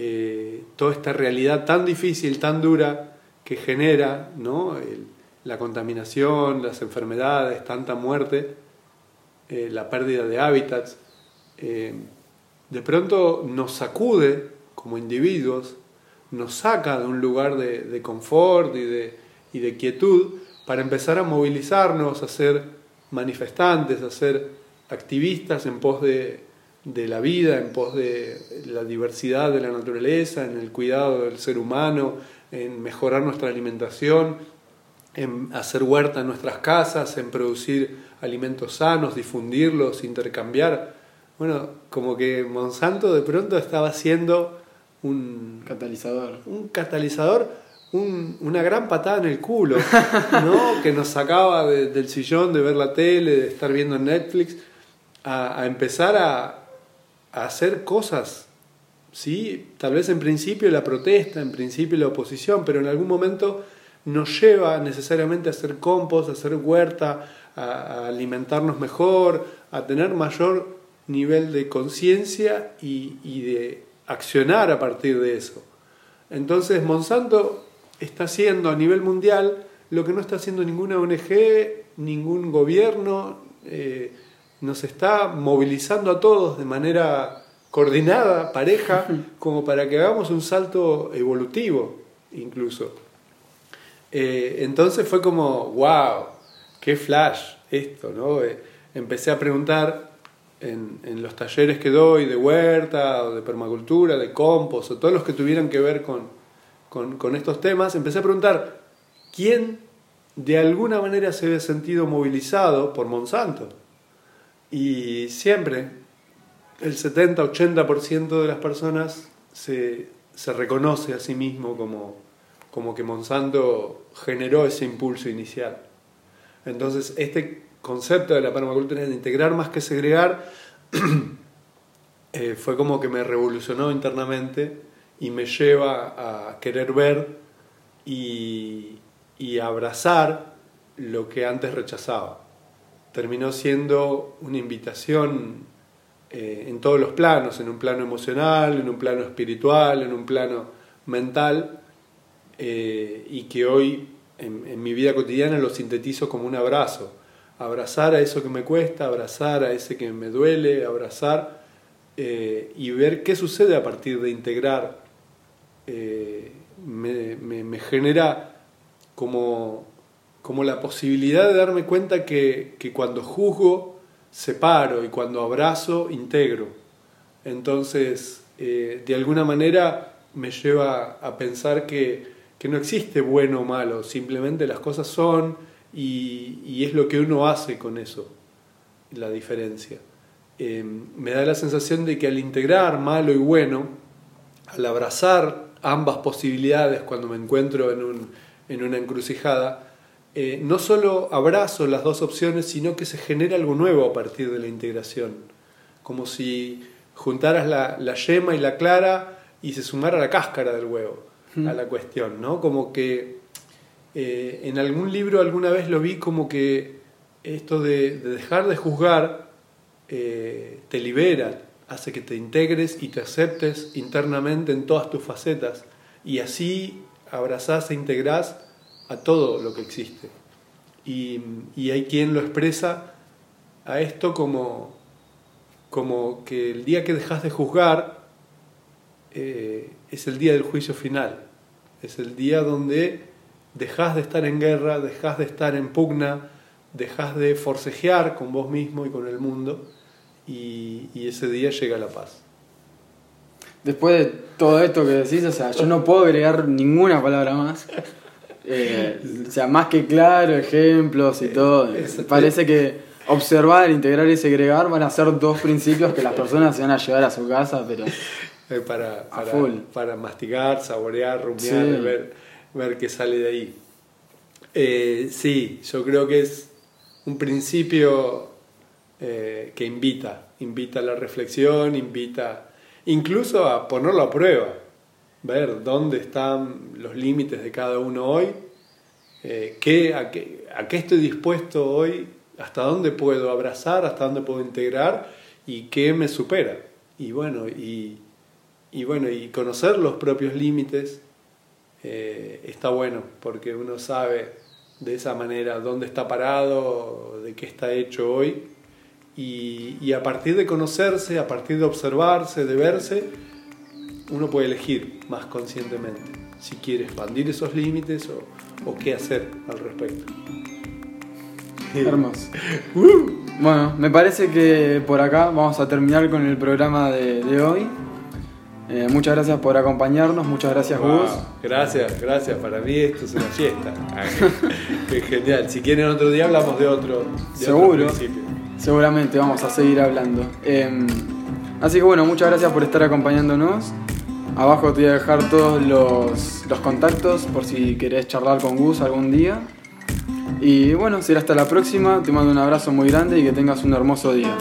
eh, 0.00 0.62
toda 0.76 0.92
esta 0.92 1.12
realidad 1.12 1.64
tan 1.64 1.84
difícil, 1.84 2.38
tan 2.38 2.62
dura 2.62 3.16
que 3.42 3.56
genera 3.56 4.30
¿no? 4.36 4.76
la 5.42 5.58
contaminación, 5.58 6.62
las 6.62 6.82
enfermedades, 6.82 7.64
tanta 7.64 7.96
muerte, 7.96 8.54
eh, 9.48 9.68
la 9.72 9.90
pérdida 9.90 10.24
de 10.24 10.38
hábitats, 10.38 10.98
eh, 11.56 11.94
de 12.70 12.82
pronto 12.82 13.44
nos 13.44 13.72
sacude 13.72 14.50
como 14.76 14.98
individuos 14.98 15.74
nos 16.30 16.54
saca 16.54 17.00
de 17.00 17.06
un 17.06 17.20
lugar 17.20 17.56
de, 17.56 18.00
confort 18.00 18.76
y 18.76 18.84
de, 18.84 19.18
y 19.52 19.58
de, 19.58 19.76
quietud 19.76 20.34
para 20.64 20.80
empezar 20.80 21.18
a 21.18 21.24
movilizarnos, 21.24 22.22
a 22.22 22.28
ser 22.28 22.62
manifestantes, 23.10 24.02
a 24.02 24.12
ser 24.12 24.48
activistas 24.90 25.66
en 25.66 25.80
pos 25.80 26.02
de, 26.02 26.46
la 26.84 27.20
vida, 27.20 27.58
en 27.58 27.72
pos 27.72 27.94
de 27.94 28.40
la 28.66 28.84
diversidad 28.84 29.52
de 29.52 29.60
la 29.60 29.70
naturaleza, 29.70 30.44
en 30.44 30.58
el 30.58 30.72
cuidado 30.72 31.24
del 31.24 31.38
ser 31.38 31.58
humano, 31.58 32.14
en 32.50 32.82
mejorar 32.82 33.22
nuestra 33.22 33.48
alimentación, 33.48 34.38
en 35.14 35.50
hacer 35.52 35.82
huerta 35.82 36.20
en 36.20 36.28
nuestras 36.28 36.58
casas, 36.58 37.18
en 37.18 37.30
producir 37.30 37.98
alimentos 38.20 38.74
sanos, 38.74 39.14
difundirlos, 39.14 40.04
intercambiar. 40.04 40.94
Bueno, 41.38 41.70
como 41.90 42.16
que 42.16 42.44
Monsanto 42.44 43.14
de 43.14 43.22
pronto 43.22 43.58
estaba 43.58 43.88
haciendo 43.88 44.60
un 45.02 45.62
catalizador. 45.66 46.38
Un 46.46 46.68
catalizador, 46.68 47.50
una 47.92 48.62
gran 48.62 48.88
patada 48.88 49.18
en 49.18 49.26
el 49.26 49.40
culo, 49.40 49.76
¿no? 50.32 50.82
que 50.82 50.92
nos 50.92 51.08
sacaba 51.08 51.66
del 51.66 52.08
sillón 52.08 52.52
de 52.52 52.60
ver 52.60 52.76
la 52.76 52.92
tele, 52.92 53.36
de 53.36 53.48
estar 53.48 53.72
viendo 53.72 53.98
Netflix, 53.98 54.56
a, 55.24 55.66
empezar 55.66 56.16
a, 56.16 56.67
hacer 57.32 57.84
cosas. 57.84 58.46
¿sí? 59.12 59.68
Tal 59.78 59.94
vez 59.94 60.08
en 60.08 60.18
principio 60.18 60.70
la 60.70 60.84
protesta, 60.84 61.40
en 61.40 61.52
principio 61.52 61.98
la 61.98 62.08
oposición, 62.08 62.64
pero 62.64 62.80
en 62.80 62.86
algún 62.86 63.08
momento 63.08 63.64
nos 64.04 64.40
lleva 64.40 64.78
necesariamente 64.78 65.48
a 65.48 65.52
hacer 65.52 65.78
compost, 65.78 66.28
a 66.28 66.32
hacer 66.32 66.54
huerta, 66.54 67.28
a, 67.56 68.06
alimentarnos 68.06 68.78
mejor, 68.80 69.46
a 69.70 69.86
tener 69.86 70.14
mayor 70.14 70.78
nivel 71.06 71.52
de 71.52 71.68
conciencia 71.68 72.72
y, 72.80 73.16
y 73.24 73.42
de 73.42 73.84
accionar 74.06 74.70
a 74.70 74.78
partir 74.78 75.20
de 75.20 75.36
eso. 75.36 75.62
Entonces 76.30 76.82
Monsanto 76.82 77.66
está 78.00 78.24
haciendo 78.24 78.70
a 78.70 78.76
nivel 78.76 79.00
mundial 79.00 79.64
lo 79.90 80.04
que 80.04 80.12
no 80.12 80.20
está 80.20 80.36
haciendo 80.36 80.64
ninguna 80.64 80.98
ONG, 80.98 81.88
ningún 81.96 82.52
gobierno, 82.52 83.38
eh, 83.64 84.12
nos 84.60 84.84
está 84.84 85.28
movilizando 85.28 86.10
a 86.10 86.20
todos 86.20 86.58
de 86.58 86.64
manera 86.64 87.44
coordinada, 87.70 88.52
pareja, 88.52 89.06
como 89.38 89.64
para 89.64 89.88
que 89.88 89.98
hagamos 89.98 90.30
un 90.30 90.40
salto 90.40 91.12
evolutivo 91.14 92.00
incluso. 92.32 92.94
Eh, 94.10 94.58
entonces 94.60 95.06
fue 95.06 95.20
como, 95.20 95.70
wow, 95.72 96.26
qué 96.80 96.96
flash 96.96 97.40
esto, 97.70 98.10
¿no? 98.10 98.42
Eh, 98.42 98.58
empecé 98.94 99.30
a 99.30 99.38
preguntar 99.38 100.10
en, 100.60 101.22
los 101.22 101.36
talleres 101.36 101.78
que 101.78 101.90
doy 101.90 102.24
de 102.24 102.36
huerta 102.36 103.24
o 103.24 103.34
de 103.34 103.42
permacultura, 103.42 104.16
de 104.16 104.32
compost, 104.32 104.90
o 104.90 104.96
todos 104.96 105.14
los 105.14 105.22
que 105.22 105.32
tuvieran 105.32 105.68
que 105.68 105.80
ver 105.80 106.02
con, 106.02 106.28
con, 106.88 107.36
estos 107.36 107.60
temas, 107.60 107.94
empecé 107.94 108.18
a 108.18 108.22
preguntar 108.22 108.80
quién 109.34 109.80
de 110.36 110.58
alguna 110.58 111.00
manera 111.00 111.32
se 111.32 111.46
había 111.46 111.60
sentido 111.60 112.06
movilizado 112.06 112.92
por 112.92 113.06
Monsanto. 113.06 113.68
Y 114.70 115.28
siempre 115.28 115.90
el 116.80 116.96
70-80% 116.96 118.42
de 118.42 118.48
las 118.48 118.58
personas 118.58 119.28
se, 119.52 120.08
se, 120.34 120.52
reconoce 120.52 121.14
a 121.14 121.18
sí 121.18 121.34
mismo 121.34 121.76
como, 121.76 122.16
como 122.70 122.94
que 122.94 123.02
Monsanto 123.02 124.06
generó 124.14 124.66
ese 124.66 124.84
impulso 124.84 125.28
inicial. 125.28 125.78
Entonces, 126.64 127.14
este 127.16 127.68
concepto 127.80 128.34
de 128.34 128.40
la 128.40 128.52
permacultura 128.52 129.02
de 129.02 129.14
integrar 129.14 129.52
más 129.52 129.70
que 129.70 129.80
segregar 129.80 130.52
eh, 132.32 132.54
fue 132.54 132.76
como 132.76 133.00
que 133.00 133.08
me 133.08 133.24
revolucionó 133.24 133.90
internamente 133.90 134.82
y 135.20 135.30
me 135.30 135.46
lleva 135.46 136.50
a 136.50 136.60
querer 136.60 136.92
ver 136.92 137.38
y, 138.04 138.98
abrazar 139.62 140.54
lo 140.96 141.28
que 141.28 141.46
antes 141.46 141.74
rechazaba. 141.74 142.40
Terminó 143.12 143.52
siendo 143.52 144.36
una 144.40 144.58
invitación 144.58 145.66
eh, 146.30 146.66
en 146.68 146.80
todos 146.80 147.00
los 147.00 147.12
planos, 147.12 147.60
en 147.60 147.68
un 147.68 147.78
plano 147.78 148.02
emocional, 148.02 148.78
en 148.78 148.88
un 148.88 148.98
plano 148.98 149.22
espiritual, 149.22 150.02
en 150.02 150.12
un 150.12 150.26
plano 150.26 150.66
mental, 151.06 151.80
eh, 152.58 153.26
y 153.30 153.44
que 153.44 153.66
hoy 153.66 154.08
en 154.38 154.82
mi 154.82 154.94
vida 154.94 155.16
cotidiana 155.16 155.58
lo 155.58 155.68
sintetizo 155.68 156.28
como 156.28 156.46
un 156.46 156.54
abrazo 156.54 157.12
abrazar 157.58 158.14
a 158.14 158.20
eso 158.20 158.42
que 158.42 158.48
me 158.48 158.62
cuesta, 158.62 159.06
abrazar 159.06 159.64
a 159.64 159.72
ese 159.72 159.96
que 159.96 160.12
me 160.12 160.28
duele, 160.28 160.84
abrazar 160.84 161.62
eh, 162.16 162.72
y 162.76 162.90
ver 162.90 163.22
qué 163.22 163.34
sucede 163.34 163.76
a 163.76 163.82
partir 163.82 164.20
de 164.20 164.30
integrar. 164.30 165.02
Me, 166.84 167.80
genera 167.80 168.62
como, 169.14 169.87
como, 170.48 170.64
la 170.64 170.80
posibilidad 170.80 171.46
de 171.46 171.54
darme 171.54 171.84
cuenta 171.84 172.24
que, 172.24 172.90
cuando 172.94 173.22
juzgo, 173.22 174.00
separo 174.30 175.04
y 175.04 175.08
cuando 175.08 175.42
abrazo, 175.42 176.08
integro. 176.10 176.68
Entonces, 177.44 178.44
eh, 178.56 179.02
de 179.04 179.14
alguna 179.14 179.44
manera 179.44 180.14
me 180.34 180.50
lleva 180.50 181.18
a 181.20 181.36
pensar 181.36 181.86
que, 181.86 182.32
que 182.58 182.68
no 182.68 182.78
existe 182.78 183.20
bueno 183.20 183.60
o 183.60 183.64
malo, 183.64 184.02
simplemente 184.02 184.66
las 184.66 184.80
cosas 184.80 185.06
son 185.06 185.58
y, 185.92 186.60
y 186.64 186.84
es 186.84 186.94
lo 186.94 187.08
que 187.08 187.20
uno 187.20 187.46
hace 187.46 187.76
con 187.76 187.98
eso, 187.98 188.30
la 189.12 189.30
diferencia. 189.30 189.98
Eh, 190.58 190.82
me 190.82 191.32
da 191.32 191.44
la 191.44 191.54
sensación 191.54 192.04
de 192.04 192.18
que 192.18 192.26
al 192.26 192.38
integrar 192.38 192.98
malo 192.98 193.32
y 193.32 193.36
bueno, 193.36 193.86
al 194.66 194.84
abrazar 194.86 195.68
ambas 195.82 196.18
posibilidades 196.18 197.02
cuando 197.02 197.28
me 197.28 197.36
encuentro 197.36 197.92
en, 197.92 198.02
un, 198.02 198.30
en 198.68 198.82
una 198.82 198.98
encrucijada, 198.98 199.87
eh, 200.34 200.60
no 200.62 200.78
solo 200.78 201.28
abrazo 201.32 201.86
las 201.86 202.04
dos 202.04 202.22
opciones, 202.22 202.66
sino 202.66 202.96
que 202.96 203.06
se 203.06 203.18
genera 203.18 203.56
algo 203.56 203.74
nuevo 203.74 204.04
a 204.04 204.12
partir 204.12 204.50
de 204.50 204.58
la 204.58 204.66
integración, 204.66 205.36
como 206.02 206.26
si 206.26 206.86
juntaras 207.14 207.66
la, 207.66 207.96
la 207.98 208.14
yema 208.14 208.54
y 208.54 208.58
la 208.58 208.76
clara 208.76 209.38
y 209.62 209.72
se 209.72 209.82
sumara 209.82 210.18
la 210.18 210.30
cáscara 210.30 210.72
del 210.72 210.84
huevo 210.84 211.24
a 211.56 211.72
la 211.72 211.86
cuestión, 211.86 212.40
¿no? 212.40 212.60
Como 212.60 212.92
que 212.92 213.38
eh, 214.14 214.60
en 214.64 214.78
algún 214.78 215.12
libro 215.12 215.40
alguna 215.40 215.70
vez 215.70 215.88
lo 215.88 215.98
vi 215.98 216.16
como 216.16 216.48
que 216.48 217.00
esto 217.42 217.80
de, 217.80 218.18
de 218.18 218.30
dejar 218.30 218.68
de 218.68 218.76
juzgar 218.76 219.50
eh, 220.08 220.80
te 220.88 221.00
libera, 221.00 221.62
hace 221.88 222.12
que 222.12 222.20
te 222.20 222.34
integres 222.36 223.02
y 223.02 223.08
te 223.08 223.20
aceptes 223.20 223.92
internamente 223.94 224.72
en 224.72 224.86
todas 224.86 225.10
tus 225.10 225.22
facetas. 225.22 225.84
Y 226.24 226.38
así 226.38 227.02
abrazás 227.30 227.90
e 227.90 227.94
integrás 227.94 228.56
a 229.08 229.16
todo 229.16 229.62
lo 229.62 229.74
que 229.74 229.80
existe. 229.80 230.30
Y, 231.04 231.40
hay 231.90 232.04
quien 232.04 232.34
lo 232.34 232.40
expresa 232.40 233.14
a 233.84 234.00
esto 234.00 234.34
como, 234.34 234.94
como 235.88 236.44
que 236.44 236.70
el 236.70 236.84
día 236.84 237.04
que 237.04 237.14
dejas 237.14 237.42
de 237.42 237.50
juzgar 237.50 238.26
eh, 239.30 239.90
es 240.10 240.26
el 240.26 240.38
día 240.38 240.52
del 240.52 240.62
juicio 240.62 240.92
final, 240.92 241.46
es 242.02 242.18
el 242.18 242.36
día 242.36 242.62
donde 242.62 243.24
dejas 243.74 244.14
de 244.16 244.20
estar 244.20 244.44
en 244.44 244.60
guerra, 244.60 245.00
dejas 245.00 245.38
de 245.38 245.44
estar 245.44 245.74
en 245.74 245.88
pugna, 245.92 246.50
dejas 246.92 247.36
de 247.36 247.54
forcejear 247.54 248.34
con 248.34 248.52
vos 248.52 248.68
mismo 248.68 249.06
y 249.06 249.10
con 249.10 249.26
el 249.26 249.38
mundo 249.38 249.88
y, 250.46 251.08
y 251.14 251.28
ese 251.28 251.48
día 251.48 251.70
llega 251.70 251.96
la 251.96 252.08
paz. 252.08 252.42
Después 253.84 254.18
de 254.18 254.26
todo 254.58 254.82
esto 254.82 255.04
que 255.04 255.12
decís, 255.12 255.44
o 255.44 255.52
sea, 255.52 255.70
yo 255.70 255.86
no 255.86 256.04
puedo 256.04 256.24
agregar 256.24 256.68
ninguna 256.68 257.22
palabra 257.22 257.54
más. 257.54 257.86
Eh, 258.70 259.20
o 259.48 259.50
sea, 259.50 259.66
más 259.66 259.86
que 259.86 260.06
claro, 260.06 260.56
ejemplos 260.56 261.40
y 261.42 261.48
todo. 261.48 261.92
Parece 262.28 262.66
que 262.66 262.96
observar, 263.28 263.90
integrar 263.90 264.26
y 264.28 264.36
segregar 264.36 264.88
van 264.90 265.02
a 265.02 265.10
ser 265.10 265.38
dos 265.38 265.60
principios 265.60 266.12
que 266.14 266.22
las 266.22 266.34
personas 266.34 266.76
se 266.76 266.82
van 266.82 266.90
a 266.90 266.96
llevar 266.98 267.24
a 267.24 267.30
su 267.30 267.48
casa, 267.48 267.84
pero 267.86 268.04
Eh, 268.70 268.80
para, 268.80 269.26
para, 269.30 269.46
full. 269.46 269.76
para 269.94 270.14
mastigar, 270.14 270.82
saborear, 270.82 271.42
rumiar, 271.42 271.86
Sí. 271.86 272.02
ver, 272.02 272.34
ver 272.74 272.98
qué 272.98 273.08
sale 273.08 273.38
de 273.38 273.48
ahí. 273.48 273.74
Eh, 274.74 275.28
sí, 275.32 275.80
yo 275.90 276.04
creo 276.04 276.26
que 276.28 276.40
es 276.40 276.68
un 277.24 277.38
principio 277.38 278.50
eh, 279.20 279.72
que 279.74 279.86
invita, 279.86 280.48
invita 280.60 280.98
a 280.98 281.02
la 281.02 281.14
reflexión, 281.14 281.96
invita 281.96 282.68
incluso 283.06 283.64
a 283.66 283.88
ponerlo 283.88 284.20
a 284.24 284.28
prueba, 284.30 284.68
ver 285.42 285.84
dónde 285.84 286.18
están 286.18 286.90
los 286.96 287.16
límites 287.16 287.62
de 287.62 287.70
cada 287.70 287.98
uno 287.98 288.26
hoy, 288.26 288.48
eh, 289.44 289.78
qué, 289.80 290.14
a, 290.14 290.30
qué, 290.30 290.66
estoy 290.90 291.18
dispuesto 291.18 291.88
hoy, 291.88 292.28
hasta 292.58 292.82
dónde 292.82 293.12
puedo 293.12 293.50
abrazar, 293.50 294.04
hasta 294.04 294.24
dónde 294.24 294.40
puedo 294.42 294.60
integrar 294.60 295.32
y 295.66 295.82
qué 295.84 296.12
me 296.12 296.26
supera. 296.26 296.78
Y 297.18 297.32
bueno, 297.32 297.68
y, 297.68 298.18
bueno, 299.06 299.28
y 299.28 299.48
conocer 299.48 299.98
los 299.98 300.14
propios 300.14 300.54
límites 300.54 301.20
eh, 302.02 302.60
está 302.64 302.88
bueno, 302.88 303.22
porque 303.40 303.74
uno 303.74 303.98
sabe 303.98 304.56
de 304.98 305.14
esa 305.14 305.34
manera 305.34 305.78
dónde 305.78 306.06
está 306.06 306.26
parado, 306.26 307.40
de 307.42 307.54
qué 307.54 307.66
está 307.66 307.92
hecho 307.92 308.32
hoy, 308.32 308.64
y 309.36 310.12
a 310.14 310.22
partir 310.24 310.56
de 310.56 310.66
conocerse, 310.66 311.38
a 311.38 311.46
partir 311.46 311.78
de 311.78 311.84
observarse, 311.84 312.64
de 312.64 312.74
verse, 312.74 313.30
uno 314.30 314.48
puede 314.48 314.66
elegir 314.66 315.20
más 315.28 315.46
conscientemente 315.46 316.20
si 316.58 316.76
quiere 316.76 317.04
expandir 317.04 317.48
esos 317.48 317.74
límites 317.74 318.28
o, 318.28 318.90
o 318.90 318.94
qué 318.96 319.14
hacer 319.14 319.50
al 319.68 319.78
respecto. 319.78 320.32
hermoso. 321.94 322.50
Bueno, 323.60 323.92
me 323.98 324.08
parece 324.08 324.50
que 324.50 325.02
por 325.04 325.20
acá 325.20 325.46
vamos 325.46 325.80
a 325.80 325.88
terminar 325.88 326.30
con 326.30 326.46
el 326.46 326.56
programa 326.56 327.10
de, 327.10 327.42
de 327.42 327.60
hoy. 327.60 327.88
Eh, 328.88 329.08
muchas 329.10 329.34
gracias 329.34 329.58
por 329.58 329.76
acompañarnos, 329.76 330.46
muchas 330.46 330.70
gracias 330.72 331.00
Wow, 331.00 331.22
Gus. 331.22 331.30
Gracias, 331.60 332.20
gracias. 332.20 332.56
Para 332.58 332.78
mí 332.80 332.94
esto 332.96 333.24
es 333.24 333.34
una 333.34 333.44
fiesta. 333.46 333.92
Genial. 335.28 335.68
Si 335.68 335.80
quieren 335.80 336.06
otro 336.06 336.30
día 336.30 336.44
hablamos 336.44 336.78
de 336.78 336.86
otro. 336.86 337.24
de 337.58 337.64
Seguro. 337.64 338.06
otro. 338.06 338.26
Seguramente 338.78 339.38
vamos 339.38 339.64
a 339.64 339.70
seguir 339.70 340.00
hablando. 340.00 340.42
Eh, 340.64 341.04
así 341.80 341.96
que 341.98 342.04
bueno, 342.04 342.24
muchas 342.24 342.50
gracias 342.50 342.72
por 342.72 342.84
estar 342.84 343.02
acompañándonos. 343.02 343.92
Abajo 344.58 344.92
te 344.92 345.02
voy 345.02 345.10
a 345.10 345.12
dejar 345.12 345.48
todos 345.50 345.80
los, 345.80 346.66
los 346.66 346.80
contactos 346.80 347.42
por 347.42 347.64
si 347.64 347.94
querés 347.94 348.26
charlar 348.26 348.60
con 348.60 348.76
Gus 348.76 349.00
algún 349.00 349.30
día. 349.30 349.60
Y 350.60 350.94
bueno, 350.94 351.22
será 351.22 351.38
hasta 351.38 351.54
la 351.54 351.68
próxima. 351.68 352.24
Te 352.24 352.32
mando 352.32 352.50
un 352.50 352.58
abrazo 352.58 352.90
muy 352.90 353.08
grande 353.08 353.38
y 353.38 353.44
que 353.44 353.52
tengas 353.52 353.84
un 353.84 353.94
hermoso 353.94 354.32
día. 354.32 354.56